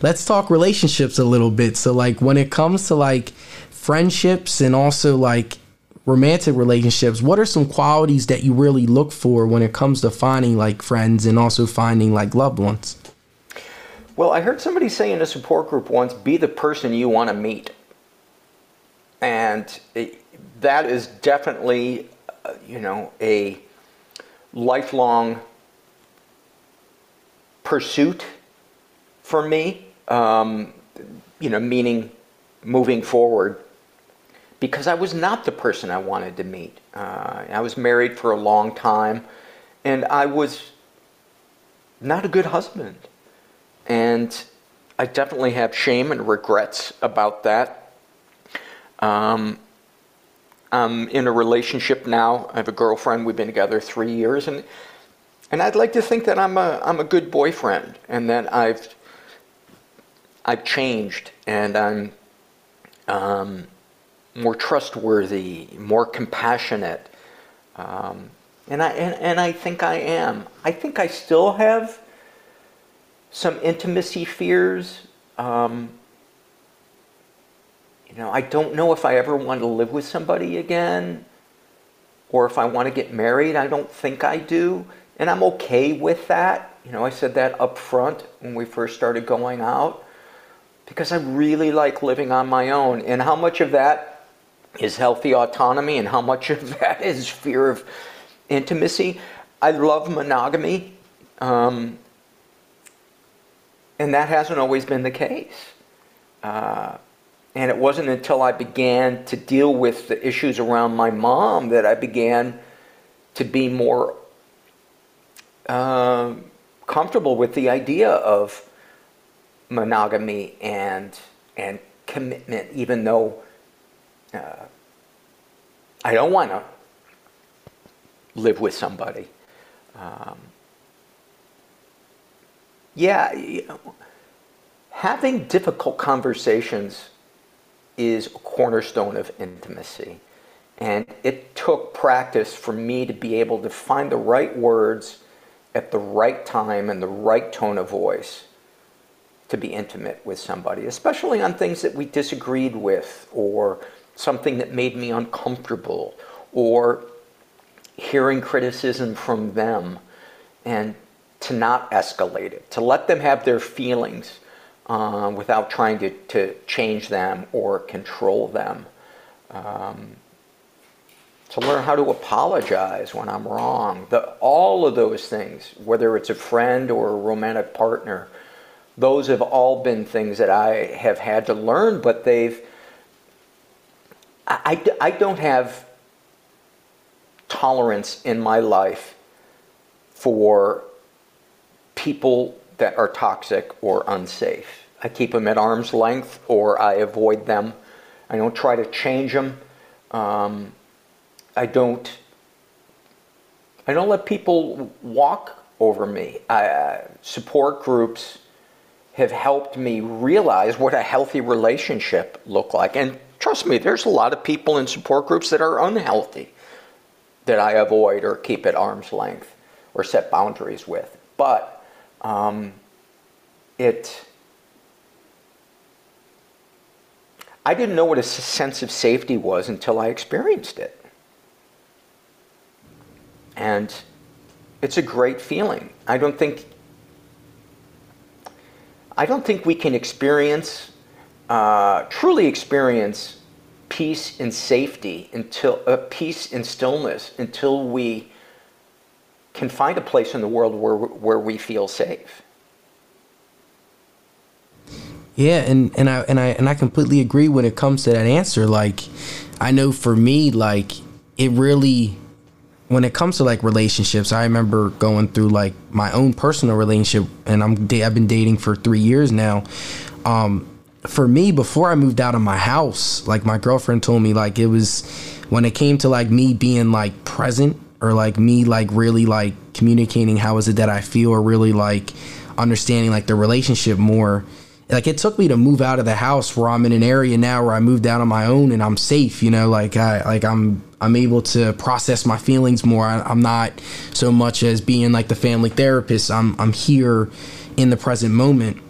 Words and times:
Let's 0.00 0.24
talk 0.24 0.50
relationships 0.50 1.18
a 1.18 1.24
little 1.24 1.50
bit. 1.50 1.76
So 1.76 1.92
like 1.92 2.20
when 2.20 2.36
it 2.36 2.50
comes 2.50 2.88
to 2.88 2.94
like 2.94 3.30
friendships 3.70 4.60
and 4.60 4.74
also 4.74 5.16
like 5.16 5.58
romantic 6.06 6.54
relationships, 6.56 7.22
what 7.22 7.38
are 7.38 7.46
some 7.46 7.66
qualities 7.66 8.26
that 8.26 8.42
you 8.42 8.52
really 8.52 8.86
look 8.86 9.12
for 9.12 9.46
when 9.46 9.62
it 9.62 9.72
comes 9.72 10.00
to 10.02 10.10
finding 10.10 10.56
like 10.56 10.82
friends 10.82 11.26
and 11.26 11.38
also 11.38 11.66
finding 11.66 12.12
like 12.12 12.34
loved 12.34 12.58
ones? 12.58 13.01
Well, 14.14 14.30
I 14.30 14.40
heard 14.40 14.60
somebody 14.60 14.88
say 14.88 15.12
in 15.12 15.22
a 15.22 15.26
support 15.26 15.70
group 15.70 15.88
once, 15.88 16.12
be 16.12 16.36
the 16.36 16.48
person 16.48 16.92
you 16.92 17.08
want 17.08 17.28
to 17.30 17.34
meet. 17.34 17.70
And 19.20 19.80
it, 19.94 20.22
that 20.60 20.84
is 20.84 21.06
definitely, 21.06 22.08
uh, 22.44 22.54
you 22.66 22.78
know, 22.78 23.12
a 23.20 23.58
lifelong 24.52 25.40
pursuit 27.64 28.26
for 29.22 29.46
me. 29.48 29.86
Um, 30.08 30.74
you 31.38 31.48
know, 31.48 31.60
meaning 31.60 32.10
moving 32.62 33.02
forward 33.02 33.58
because 34.60 34.86
I 34.86 34.94
was 34.94 35.14
not 35.14 35.44
the 35.44 35.52
person 35.52 35.90
I 35.90 35.98
wanted 35.98 36.36
to 36.36 36.44
meet. 36.44 36.78
Uh, 36.94 37.44
I 37.50 37.60
was 37.60 37.76
married 37.76 38.18
for 38.18 38.30
a 38.30 38.36
long 38.36 38.74
time 38.74 39.24
and 39.84 40.04
I 40.04 40.26
was 40.26 40.70
not 42.00 42.24
a 42.24 42.28
good 42.28 42.46
husband. 42.46 42.96
And 43.86 44.44
I 44.98 45.06
definitely 45.06 45.52
have 45.52 45.74
shame 45.74 46.12
and 46.12 46.28
regrets 46.28 46.92
about 47.02 47.42
that. 47.42 47.92
Um, 49.00 49.58
I'm 50.70 51.08
in 51.08 51.26
a 51.26 51.32
relationship 51.32 52.06
now. 52.06 52.48
I 52.52 52.56
have 52.56 52.68
a 52.68 52.72
girlfriend. 52.72 53.26
We've 53.26 53.36
been 53.36 53.46
together 53.46 53.80
three 53.80 54.12
years, 54.12 54.48
and 54.48 54.64
and 55.50 55.60
I'd 55.60 55.76
like 55.76 55.92
to 55.94 56.02
think 56.02 56.24
that 56.24 56.38
I'm 56.38 56.56
a 56.56 56.80
I'm 56.82 56.98
a 56.98 57.04
good 57.04 57.30
boyfriend, 57.30 57.98
and 58.08 58.30
that 58.30 58.52
I've 58.54 58.94
I've 60.46 60.64
changed, 60.64 61.30
and 61.46 61.76
I'm 61.76 62.12
um, 63.06 63.66
more 64.34 64.54
trustworthy, 64.54 65.68
more 65.76 66.06
compassionate, 66.06 67.06
um, 67.76 68.30
and 68.68 68.82
I 68.82 68.90
and, 68.92 69.14
and 69.16 69.40
I 69.40 69.52
think 69.52 69.82
I 69.82 69.96
am. 69.96 70.46
I 70.64 70.72
think 70.72 70.98
I 70.98 71.06
still 71.06 71.52
have 71.52 71.98
some 73.32 73.58
intimacy 73.62 74.24
fears. 74.24 75.00
Um, 75.38 75.88
you 78.08 78.16
know, 78.16 78.30
I 78.30 78.42
don't 78.42 78.74
know 78.74 78.92
if 78.92 79.04
I 79.04 79.16
ever 79.16 79.34
want 79.34 79.60
to 79.60 79.66
live 79.66 79.90
with 79.90 80.04
somebody 80.04 80.58
again 80.58 81.24
or 82.28 82.46
if 82.46 82.58
I 82.58 82.66
want 82.66 82.86
to 82.86 82.94
get 82.94 83.12
married. 83.12 83.56
I 83.56 83.66
don't 83.66 83.90
think 83.90 84.22
I 84.22 84.36
do. 84.36 84.84
And 85.18 85.30
I'm 85.30 85.42
okay 85.44 85.94
with 85.94 86.28
that. 86.28 86.76
You 86.84 86.92
know, 86.92 87.04
I 87.04 87.10
said 87.10 87.34
that 87.34 87.58
up 87.60 87.78
front 87.78 88.24
when 88.40 88.54
we 88.54 88.64
first 88.66 88.96
started 88.96 89.24
going 89.24 89.60
out 89.60 90.04
because 90.86 91.10
I 91.10 91.16
really 91.16 91.72
like 91.72 92.02
living 92.02 92.32
on 92.32 92.48
my 92.48 92.70
own. 92.70 93.00
And 93.02 93.22
how 93.22 93.36
much 93.36 93.60
of 93.62 93.70
that 93.70 94.26
is 94.78 94.96
healthy 94.96 95.34
autonomy 95.34 95.96
and 95.96 96.08
how 96.08 96.20
much 96.20 96.50
of 96.50 96.78
that 96.80 97.00
is 97.02 97.28
fear 97.28 97.70
of 97.70 97.88
intimacy? 98.50 99.20
I 99.62 99.70
love 99.70 100.10
monogamy. 100.10 100.92
Um, 101.38 101.98
and 103.98 104.14
that 104.14 104.28
hasn't 104.28 104.58
always 104.58 104.84
been 104.84 105.02
the 105.02 105.10
case. 105.10 105.52
Uh, 106.42 106.98
and 107.54 107.70
it 107.70 107.76
wasn't 107.76 108.08
until 108.08 108.42
I 108.42 108.52
began 108.52 109.24
to 109.26 109.36
deal 109.36 109.74
with 109.74 110.08
the 110.08 110.26
issues 110.26 110.58
around 110.58 110.96
my 110.96 111.10
mom 111.10 111.68
that 111.68 111.84
I 111.84 111.94
began 111.94 112.58
to 113.34 113.44
be 113.44 113.68
more 113.68 114.16
uh, 115.68 116.34
comfortable 116.86 117.36
with 117.36 117.54
the 117.54 117.68
idea 117.68 118.10
of 118.10 118.68
monogamy 119.68 120.56
and 120.60 121.18
and 121.56 121.78
commitment, 122.06 122.70
even 122.72 123.04
though 123.04 123.42
uh, 124.34 124.64
I 126.04 126.14
don't 126.14 126.32
want 126.32 126.50
to 126.50 126.62
live 128.34 128.60
with 128.60 128.74
somebody. 128.74 129.28
Um, 129.94 130.38
yeah, 132.94 133.32
you 133.34 133.66
know, 133.66 133.80
having 134.90 135.44
difficult 135.48 135.98
conversations 135.98 137.10
is 137.96 138.26
a 138.26 138.30
cornerstone 138.30 139.16
of 139.16 139.30
intimacy. 139.38 140.20
And 140.78 141.06
it 141.22 141.54
took 141.54 141.94
practice 141.94 142.54
for 142.54 142.72
me 142.72 143.06
to 143.06 143.12
be 143.12 143.36
able 143.36 143.62
to 143.62 143.70
find 143.70 144.10
the 144.10 144.16
right 144.16 144.56
words 144.56 145.18
at 145.74 145.90
the 145.90 145.98
right 145.98 146.44
time 146.44 146.90
and 146.90 147.02
the 147.02 147.06
right 147.06 147.52
tone 147.52 147.78
of 147.78 147.88
voice 147.88 148.44
to 149.48 149.56
be 149.56 149.68
intimate 149.68 150.20
with 150.24 150.38
somebody, 150.38 150.86
especially 150.86 151.42
on 151.42 151.54
things 151.54 151.82
that 151.82 151.94
we 151.94 152.06
disagreed 152.06 152.74
with 152.74 153.28
or 153.32 153.84
something 154.16 154.58
that 154.58 154.72
made 154.72 154.96
me 154.96 155.10
uncomfortable 155.10 156.14
or 156.52 157.04
hearing 157.96 158.40
criticism 158.40 159.14
from 159.14 159.52
them 159.54 159.98
and 160.64 160.94
to 161.42 161.54
not 161.54 161.90
escalate 161.90 162.52
it, 162.52 162.70
to 162.70 162.80
let 162.80 163.08
them 163.08 163.20
have 163.20 163.44
their 163.44 163.60
feelings 163.60 164.38
uh, 164.86 165.32
without 165.34 165.70
trying 165.70 165.98
to, 165.98 166.10
to 166.28 166.54
change 166.66 167.08
them 167.08 167.46
or 167.52 167.78
control 167.78 168.48
them. 168.48 168.86
Um, 169.50 170.16
to 171.50 171.60
learn 171.60 171.84
how 171.84 171.94
to 171.94 172.04
apologize 172.04 173.14
when 173.14 173.28
I'm 173.28 173.46
wrong. 173.46 174.06
The, 174.08 174.30
all 174.40 174.86
of 174.86 174.94
those 174.94 175.28
things, 175.28 175.74
whether 175.84 176.16
it's 176.16 176.30
a 176.30 176.34
friend 176.34 176.90
or 176.90 177.10
a 177.10 177.14
romantic 177.14 177.74
partner, 177.74 178.28
those 178.96 179.26
have 179.26 179.42
all 179.42 179.82
been 179.82 180.06
things 180.06 180.38
that 180.38 180.48
I 180.48 180.86
have 180.96 181.18
had 181.18 181.46
to 181.46 181.54
learn, 181.54 182.00
but 182.00 182.24
they've. 182.24 182.58
I, 184.46 184.82
I, 185.00 185.08
I 185.08 185.10
don't 185.10 185.38
have 185.38 185.84
tolerance 187.48 188.22
in 188.22 188.40
my 188.40 188.60
life 188.60 189.14
for 190.14 190.84
people 192.02 192.58
that 192.78 192.98
are 192.98 193.06
toxic 193.06 193.70
or 193.80 194.02
unsafe. 194.08 194.66
I 195.04 195.08
keep 195.08 195.30
them 195.30 195.46
at 195.46 195.56
arm's 195.56 195.94
length 195.94 196.40
or 196.48 196.80
I 196.82 196.94
avoid 196.94 197.46
them. 197.46 197.74
I 198.28 198.36
don't 198.36 198.54
try 198.54 198.74
to 198.74 198.84
change 198.90 199.32
them. 199.32 199.58
Um, 200.10 200.72
I 201.56 201.66
don't. 201.66 202.10
I 203.86 203.92
don't 203.92 204.08
let 204.08 204.26
people 204.26 204.92
walk 205.02 205.64
over 205.80 206.06
me. 206.06 206.38
I, 206.48 206.66
uh, 206.66 207.08
support 207.20 207.82
groups 207.82 208.38
have 209.14 209.32
helped 209.32 209.76
me 209.76 210.00
realize 210.00 210.78
what 210.78 210.94
a 210.94 211.02
healthy 211.02 211.40
relationship 211.40 212.40
look 212.46 212.74
like. 212.74 212.96
And 212.96 213.18
trust 213.38 213.66
me, 213.66 213.78
there's 213.78 214.04
a 214.04 214.08
lot 214.08 214.32
of 214.32 214.42
people 214.42 214.78
in 214.78 214.86
support 214.86 215.26
groups 215.26 215.50
that 215.50 215.60
are 215.60 215.84
unhealthy 215.84 216.54
that 217.44 217.58
I 217.58 217.72
avoid 217.72 218.24
or 218.24 218.36
keep 218.36 218.66
at 218.66 218.74
arm's 218.76 219.12
length 219.12 219.54
or 219.94 220.04
set 220.04 220.30
boundaries 220.30 220.86
with. 220.86 221.16
But 221.36 221.71
um, 222.22 222.72
it 223.78 224.24
I 227.64 227.74
didn't 227.74 227.94
know 227.94 228.04
what 228.04 228.18
a 228.18 228.22
sense 228.22 228.82
of 228.82 228.90
safety 228.90 229.36
was 229.36 229.68
until 229.68 230.00
I 230.00 230.08
experienced 230.08 230.80
it. 230.80 231.04
And 233.56 233.94
it's 234.80 234.96
a 234.96 235.02
great 235.02 235.40
feeling. 235.40 235.90
I 236.08 236.18
don't 236.18 236.36
think 236.36 236.66
I 239.16 239.26
don't 239.26 239.44
think 239.44 239.64
we 239.66 239.74
can 239.74 239.94
experience 239.94 240.90
uh, 241.48 242.04
truly 242.04 242.46
experience 242.46 243.40
peace 243.88 244.40
and 244.40 244.52
safety 244.52 245.28
until 245.32 245.80
uh, 245.86 245.98
peace 246.08 246.52
and 246.52 246.64
stillness 246.64 247.32
until 247.38 247.88
we 247.88 248.32
can 249.54 249.68
find 249.68 249.98
a 249.98 250.00
place 250.00 250.34
in 250.34 250.40
the 250.40 250.48
world 250.48 250.74
where, 250.74 250.96
where 250.96 251.38
we 251.38 251.58
feel 251.58 251.88
safe. 251.88 252.42
Yeah, 255.34 255.60
and 255.60 255.96
and 255.98 256.10
I 256.10 256.20
and 256.20 256.38
I 256.38 256.46
and 256.48 256.68
I 256.68 256.74
completely 256.74 257.20
agree 257.20 257.48
when 257.48 257.64
it 257.64 257.74
comes 257.74 258.04
to 258.04 258.10
that 258.10 258.26
answer. 258.26 258.66
Like, 258.66 259.00
I 259.60 259.70
know 259.70 259.90
for 259.90 260.14
me, 260.14 260.50
like 260.50 260.92
it 261.38 261.50
really 261.52 262.16
when 262.88 263.04
it 263.04 263.14
comes 263.14 263.38
to 263.38 263.44
like 263.44 263.62
relationships, 263.62 264.32
I 264.32 264.42
remember 264.42 264.90
going 264.90 265.28
through 265.28 265.48
like 265.48 265.72
my 265.90 266.12
own 266.12 266.34
personal 266.34 266.76
relationship, 266.76 267.30
and 267.46 267.62
I'm 267.62 267.72
I've 267.72 268.14
been 268.14 268.26
dating 268.26 268.58
for 268.58 268.76
three 268.76 269.00
years 269.00 269.32
now. 269.32 269.64
Um, 270.26 270.68
for 271.06 271.26
me, 271.26 271.50
before 271.50 271.90
I 271.90 271.94
moved 271.94 272.20
out 272.20 272.34
of 272.34 272.42
my 272.42 272.58
house, 272.58 273.26
like 273.26 273.46
my 273.46 273.56
girlfriend 273.56 274.02
told 274.02 274.22
me, 274.22 274.34
like 274.34 274.58
it 274.58 274.66
was 274.66 275.08
when 275.48 275.64
it 275.64 275.74
came 275.74 275.96
to 275.98 276.10
like 276.10 276.30
me 276.30 276.52
being 276.52 276.92
like 276.92 277.24
present 277.24 277.80
or 278.02 278.12
like 278.12 278.38
me 278.38 278.64
like 278.64 278.88
really 278.92 279.24
like 279.24 279.54
communicating 279.72 280.36
how 280.36 280.58
is 280.58 280.68
it 280.68 280.76
that 280.76 280.90
I 280.90 281.00
feel 281.00 281.30
or 281.30 281.40
really 281.40 281.72
like 281.72 282.12
understanding 282.58 283.10
like 283.10 283.26
the 283.26 283.34
relationship 283.34 283.96
more 283.96 284.44
like 284.92 285.06
it 285.06 285.18
took 285.18 285.38
me 285.38 285.48
to 285.48 285.56
move 285.56 285.80
out 285.80 285.98
of 285.98 286.04
the 286.04 286.14
house 286.14 286.56
where 286.56 286.68
I'm 286.68 286.84
in 286.84 286.92
an 286.92 287.02
area 287.02 287.38
now 287.38 287.64
where 287.64 287.74
I 287.74 287.80
moved 287.80 288.06
out 288.06 288.20
on 288.20 288.28
my 288.28 288.46
own 288.46 288.72
and 288.72 288.82
I'm 288.82 288.96
safe, 288.96 289.42
you 289.42 289.50
know, 289.50 289.68
like 289.68 289.96
I 289.96 290.22
like 290.24 290.44
I'm 290.44 290.82
I'm 291.00 291.16
able 291.16 291.42
to 291.42 291.72
process 291.72 292.26
my 292.26 292.36
feelings 292.36 292.84
more. 292.84 293.06
I, 293.06 293.30
am 293.30 293.40
not 293.40 293.80
so 294.12 294.30
much 294.30 294.62
as 294.62 294.80
being 294.80 295.12
like 295.12 295.28
the 295.28 295.34
family 295.34 295.70
therapist. 295.70 296.30
I'm 296.30 296.60
I'm 296.60 296.72
here 296.72 297.30
in 297.76 297.90
the 297.90 297.96
present 297.96 298.34
moment. 298.34 298.81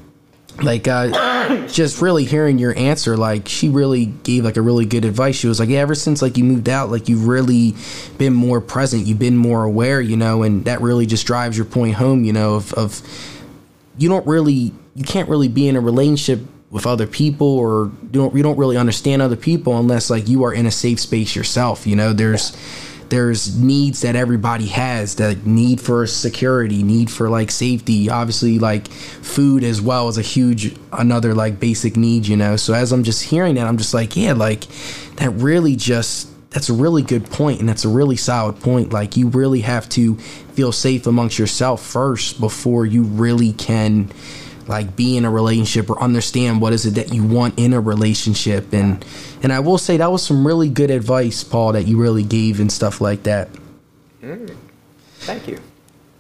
Like 0.61 0.87
uh, 0.87 1.67
just 1.67 2.03
really 2.03 2.25
hearing 2.25 2.59
your 2.59 2.77
answer, 2.77 3.17
like 3.17 3.49
she 3.49 3.69
really 3.69 4.07
gave 4.07 4.45
like 4.45 4.57
a 4.57 4.63
really 4.63 4.85
good 4.85 5.05
advice. 5.05 5.37
She 5.37 5.49
was 5.49 5.59
like, 5.59 5.69
yeah, 5.69 5.81
ever 5.81 5.95
since 5.95 6.23
like 6.23 6.37
you 6.37 6.45
moved 6.45 6.69
out, 6.69 6.91
like 6.91 7.09
you've 7.09 7.27
really 7.27 7.75
been 8.19 8.35
more 8.35 8.61
present, 8.61 9.07
you've 9.07 9.19
been 9.19 9.37
more 9.37 9.65
aware, 9.65 10.01
you 10.01 10.17
know, 10.17 10.43
and 10.43 10.65
that 10.67 10.81
really 10.81 11.07
just 11.07 11.27
drives 11.27 11.57
your 11.57 11.67
point 11.67 11.95
home, 11.95 12.25
you 12.25 12.33
know, 12.33 12.55
of, 12.55 12.73
of 12.75 13.03
you 13.99 14.09
don't 14.09 14.27
really 14.27 14.73
you 14.95 15.05
can't 15.05 15.29
really 15.29 15.49
be 15.49 15.69
in 15.69 15.77
a 15.77 15.81
relationship 15.81 16.41
with 16.71 16.87
other 16.87 17.07
people 17.07 17.59
or 17.59 17.91
you 18.03 18.09
don't 18.13 18.35
you 18.35 18.43
don't 18.43 18.59
really 18.59 18.77
understand 18.77 19.21
other 19.21 19.37
people 19.37 19.79
unless 19.79 20.11
like 20.11 20.29
you 20.29 20.45
are 20.45 20.53
in 20.53 20.65
a 20.67 20.71
safe 20.71 21.01
space 21.01 21.37
yourself 21.37 21.87
you 21.87 21.97
know? 21.97 22.13
There's 22.13 22.57
there's 23.13 23.59
needs 23.59 24.01
that 24.01 24.17
everybody 24.17 24.65
has 24.65 25.17
that 25.17 25.45
need 25.45 25.79
for 25.79 26.07
security 26.07 26.83
need 26.83 27.11
for 27.11 27.29
like 27.29 27.51
safety. 27.51 28.09
Obviously 28.09 28.59
like 28.59 28.89
food 28.89 29.63
as 29.65 29.83
well 29.83 30.09
is 30.09 30.17
a 30.17 30.23
huge 30.23 30.75
another 30.95 31.35
like 31.35 31.61
basic 31.61 31.95
need 31.95 32.27
you 32.27 32.39
know? 32.39 32.57
So 32.57 32.73
as 32.73 32.91
i'm 32.91 33.05
just 33.05 33.25
hearing 33.25 33.57
that 33.57 33.67
i'm 33.67 33.77
just 33.77 33.93
like 33.93 34.17
yeah 34.17 34.33
like 34.33 34.65
that 35.17 35.29
really 35.33 35.77
just 35.77 36.29
that's 36.53 36.71
a 36.71 36.73
really 36.73 37.03
good 37.03 37.27
point 37.27 37.61
and 37.61 37.69
that's 37.69 37.85
a 37.85 37.89
really 37.89 38.17
solid 38.17 38.61
point. 38.61 38.93
Like 38.93 39.17
you 39.17 39.29
really 39.29 39.61
have 39.61 39.89
to 39.91 40.17
feel 40.17 40.73
safe 40.73 41.07
amongst 41.07 41.39
yourself 41.39 41.85
first 41.85 42.41
before 42.41 42.87
you 42.87 43.03
really 43.03 43.53
can 43.53 44.11
like 44.73 44.97
be 44.97 45.17
in 45.17 45.25
a 45.25 45.31
relationship 45.31 45.89
or 45.89 46.01
understand 46.01 46.61
what 46.61 46.73
is 46.73 46.87
it 46.87 46.95
that 46.95 47.13
you 47.13 47.23
want 47.25 47.59
in 47.59 47.73
a 47.73 47.81
relationship 47.81 48.73
and 48.73 49.05
and 49.43 49.53
I 49.53 49.61
will 49.61 49.79
say 49.79 49.97
that 49.99 50.11
was 50.11 50.25
some 50.25 50.47
really 50.47 50.69
good 50.69 50.91
advice 50.91 51.45
Paul 51.45 51.73
that 51.73 51.87
you 51.87 52.01
really 52.01 52.25
gave 52.25 52.59
and 52.59 52.73
stuff 52.73 53.01
like 53.01 53.23
that. 53.25 53.49
Mm, 54.23 54.57
thank 55.21 55.47
you. 55.49 55.61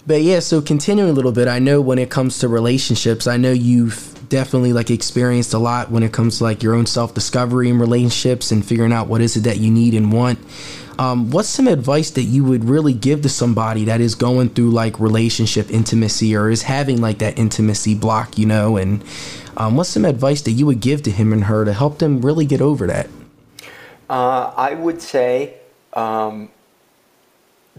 But 0.07 0.23
yeah, 0.23 0.41
so 0.41 0.61
continuing 0.61 1.11
a 1.11 1.13
little 1.13 1.31
bit, 1.31 1.47
I 1.47 1.61
know 1.61 1.81
when 1.81 1.99
it 1.99 2.11
comes 2.11 2.39
to 2.41 2.49
relationships, 2.49 3.29
I 3.29 3.37
know 3.37 3.53
you've 3.53 4.13
definitely 4.29 4.73
like 4.73 4.91
experienced 4.91 5.55
a 5.55 5.59
lot 5.59 5.91
when 5.91 6.03
it 6.03 6.13
comes 6.13 6.39
to 6.39 6.45
like 6.45 6.63
your 6.63 6.75
own 6.75 6.87
self-discovery 6.87 7.69
in 7.69 7.79
relationships 7.79 8.51
and 8.51 8.65
figuring 8.65 8.93
out 8.93 9.07
what 9.07 9.21
is 9.21 9.37
it 9.37 9.41
that 9.41 9.59
you 9.59 9.71
need 9.71 9.95
and 9.95 10.13
want. 10.13 10.41
Um, 11.03 11.33
what's 11.33 11.49
some 11.49 11.67
advice 11.67 12.11
that 12.13 12.23
you 12.23 12.45
would 12.45 12.65
really 12.65 12.93
give 12.93 13.23
to 13.23 13.29
somebody 13.29 13.87
that 13.87 14.01
is 14.01 14.15
going 14.15 14.51
through 14.51 14.71
like 14.71 15.01
relationship 15.01 15.69
intimacy 15.69 16.37
or 16.37 16.49
is 16.49 16.63
having 16.63 17.01
like 17.01 17.19
that 17.19 17.37
intimacy 17.41 17.97
block, 17.97 18.39
you 18.39 18.47
know? 18.47 18.77
And 18.77 19.03
um, 19.57 19.75
what's 19.75 19.89
some 19.89 20.05
advice 20.05 20.43
that 20.43 20.53
you 20.53 20.65
would 20.67 20.79
give 20.79 21.03
to 21.03 21.11
him 21.11 21.33
and 21.33 21.43
her 21.45 21.65
to 21.65 21.73
help 21.73 21.99
them 21.99 22.21
really 22.21 22.47
get 22.47 22.61
over 22.61 22.87
that? 22.87 23.09
Uh, 24.09 24.53
I 24.57 24.75
would 24.75 25.03
say 25.03 25.55
um, 25.95 26.51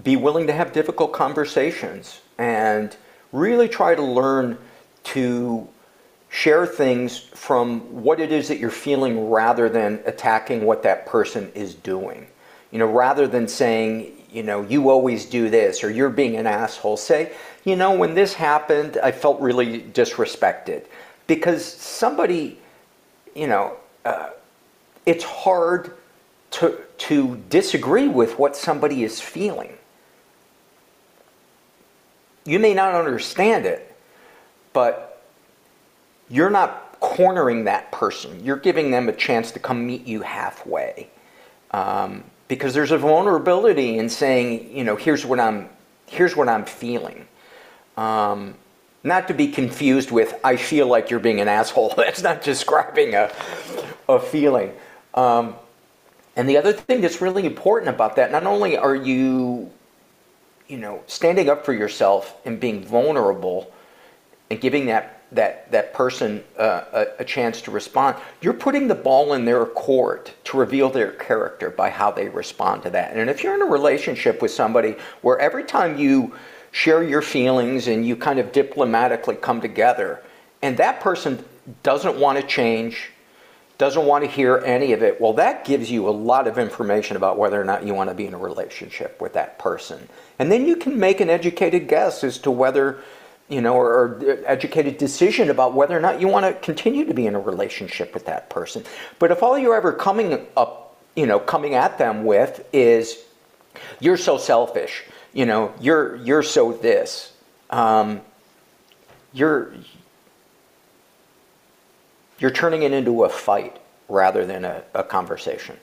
be 0.03 0.17
willing 0.17 0.47
to 0.47 0.53
have 0.53 0.73
difficult 0.73 1.13
conversations 1.13 2.19
and 2.37 2.93
really 3.31 3.69
try 3.69 3.95
to 3.95 4.03
learn 4.03 4.57
to 5.05 5.65
share 6.27 6.65
things 6.65 7.19
from 7.19 8.03
what 8.03 8.19
it 8.19 8.33
is 8.33 8.49
that 8.49 8.57
you're 8.57 8.69
feeling 8.69 9.29
rather 9.29 9.69
than 9.69 10.01
attacking 10.05 10.65
what 10.65 10.83
that 10.83 11.05
person 11.05 11.49
is 11.55 11.73
doing. 11.73 12.27
You 12.73 12.79
know, 12.79 12.87
rather 12.87 13.27
than 13.27 13.47
saying, 13.47 14.11
you 14.31 14.41
know, 14.41 14.63
you 14.63 14.89
always 14.89 15.25
do 15.25 15.47
this 15.51 15.83
or 15.83 15.91
you're 15.91 16.09
being 16.09 16.37
an 16.37 16.47
asshole, 16.47 16.97
say, 16.97 17.31
you 17.63 17.75
know, 17.75 17.95
when 17.95 18.15
this 18.15 18.33
happened, 18.33 18.97
I 19.03 19.11
felt 19.11 19.39
really 19.39 19.81
disrespected. 19.81 20.85
Because 21.27 21.63
somebody, 21.63 22.57
you 23.35 23.45
know, 23.45 23.77
uh, 24.05 24.31
it's 25.05 25.23
hard 25.23 25.95
to, 26.49 26.79
to 26.97 27.39
disagree 27.51 28.07
with 28.07 28.39
what 28.39 28.55
somebody 28.55 29.03
is 29.03 29.21
feeling. 29.21 29.77
You 32.43 32.57
may 32.57 32.73
not 32.73 32.95
understand 32.95 33.67
it, 33.67 33.95
but 34.73 35.21
you're 36.27 36.49
not 36.49 36.99
cornering 36.99 37.65
that 37.65 37.91
person. 37.91 38.43
You're 38.43 38.57
giving 38.57 38.89
them 38.89 39.09
a 39.09 39.13
chance 39.13 39.51
to 39.51 39.59
come 39.59 39.85
meet 39.85 40.07
you 40.07 40.23
halfway. 40.23 41.11
Um, 41.69 42.23
because 42.47 42.73
there's 42.73 42.91
a 42.91 42.97
vulnerability 42.97 43.97
in 43.97 44.09
saying, 44.09 44.75
you 44.75 44.83
know, 44.83 44.95
here's 44.95 45.25
what 45.25 45.39
I'm, 45.39 45.69
here's 46.07 46.35
what 46.35 46.49
I'm 46.49 46.65
feeling. 46.65 47.27
Um, 47.97 48.55
not 49.03 49.27
to 49.27 49.33
be 49.33 49.47
confused 49.47 50.11
with, 50.11 50.39
I 50.43 50.55
feel 50.55 50.87
like 50.87 51.09
you're 51.09 51.19
being 51.19 51.41
an 51.41 51.47
asshole. 51.47 51.93
That's 51.97 52.21
not 52.21 52.41
describing 52.41 53.15
a, 53.15 53.31
a 54.07 54.19
feeling. 54.19 54.73
Um, 55.13 55.55
and 56.35 56.49
the 56.49 56.57
other 56.57 56.73
thing 56.73 57.01
that's 57.01 57.21
really 57.21 57.45
important 57.45 57.93
about 57.93 58.15
that, 58.15 58.31
not 58.31 58.45
only 58.45 58.75
are 58.75 58.95
you, 58.95 59.69
you 60.67 60.77
know, 60.77 61.03
standing 61.05 61.47
up 61.47 61.63
for 61.63 61.73
yourself 61.73 62.35
and 62.43 62.59
being 62.59 62.83
vulnerable 62.83 63.71
and 64.49 64.59
giving 64.59 64.87
that 64.87 65.21
that 65.33 65.71
that 65.71 65.93
person 65.93 66.43
uh, 66.57 66.83
a, 66.93 67.05
a, 67.19 67.25
chance 67.25 67.61
to 67.61 67.71
respond. 67.71 68.17
You're 68.41 68.53
putting 68.53 68.87
the 68.87 68.95
ball 68.95 69.33
in 69.33 69.45
their 69.45 69.65
court 69.65 70.33
to 70.45 70.57
reveal 70.57 70.89
their 70.89 71.11
character 71.11 71.69
by 71.69 71.89
how 71.89 72.11
they 72.11 72.29
respond 72.29 72.83
to 72.83 72.89
that. 72.91 73.15
And 73.15 73.29
if 73.29 73.43
you're 73.43 73.55
in 73.55 73.61
a 73.61 73.65
relationship 73.71 74.41
with 74.41 74.51
somebody 74.51 74.95
where 75.21 75.39
every 75.39 75.63
time 75.63 75.97
you 75.97 76.33
share 76.71 77.03
your 77.03 77.21
feelings 77.21 77.87
and 77.87 78.05
you 78.05 78.15
kind 78.15 78.39
of 78.39 78.51
diplomatically 78.51 79.35
come 79.35 79.61
together, 79.61 80.21
and 80.61 80.77
that 80.77 80.99
person 80.99 81.43
doesn't 81.83 82.17
want 82.17 82.39
to 82.39 82.45
change, 82.45 83.11
doesn't 83.77 84.05
want 84.05 84.23
to 84.23 84.29
hear 84.29 84.57
any 84.59 84.93
of 84.93 85.01
it, 85.01 85.19
well, 85.19 85.33
that 85.33 85.65
gives 85.65 85.89
you 85.89 86.07
a 86.07 86.11
lot 86.11 86.47
of 86.47 86.57
information 86.57 87.17
about 87.17 87.37
whether 87.37 87.59
or 87.59 87.65
not 87.65 87.85
you 87.85 87.93
want 87.93 88.09
to 88.09 88.15
be 88.15 88.25
in 88.25 88.33
a 88.33 88.37
relationship 88.37 89.19
with 89.19 89.33
that 89.33 89.57
person. 89.59 90.07
And 90.39 90.51
then 90.51 90.65
you 90.65 90.75
can 90.75 90.99
make 90.99 91.19
an 91.21 91.29
educated 91.29 91.87
guess 91.87 92.23
as 92.23 92.37
to 92.39 92.51
whether 92.51 92.99
you 93.53 93.61
know, 93.61 93.75
or, 93.75 93.87
or, 93.87 94.39
educated 94.45 94.97
decision 94.97 95.51
about 95.51 95.75
whether 95.75 95.95
or 95.95 96.01
not 96.01 96.19
you 96.19 96.27
want 96.27 96.43
to 96.43 96.53
continue 96.61 97.05
to 97.05 97.13
be 97.13 97.27
in 97.27 97.35
a 97.35 97.39
relationship 97.39 98.13
with 98.13 98.25
that 98.25 98.49
person. 98.49 98.83
But 99.19 99.29
if 99.29 99.43
all 99.43 99.59
you're 99.59 99.75
ever 99.75 99.93
coming 99.93 100.47
up, 100.57 100.97
you 101.15 101.27
know, 101.27 101.39
coming 101.39 101.75
at 101.75 101.99
them 101.99 102.25
with 102.25 102.67
is, 102.73 103.19
you're 103.99 104.17
so 104.17 104.37
selfish, 104.37 105.03
you 105.33 105.45
know, 105.45 105.71
you're 105.79 106.15
you're 106.17 106.43
so 106.43 106.73
this, 106.73 107.31
um, 107.69 108.21
you're 109.33 109.73
you're 112.39 112.51
turning 112.51 112.81
it 112.83 112.91
into 112.91 113.23
a 113.23 113.29
fight 113.29 113.79
rather 114.09 114.45
than 114.45 114.65
a, 114.65 114.83
a 114.95 115.03
conversation. 115.03 115.77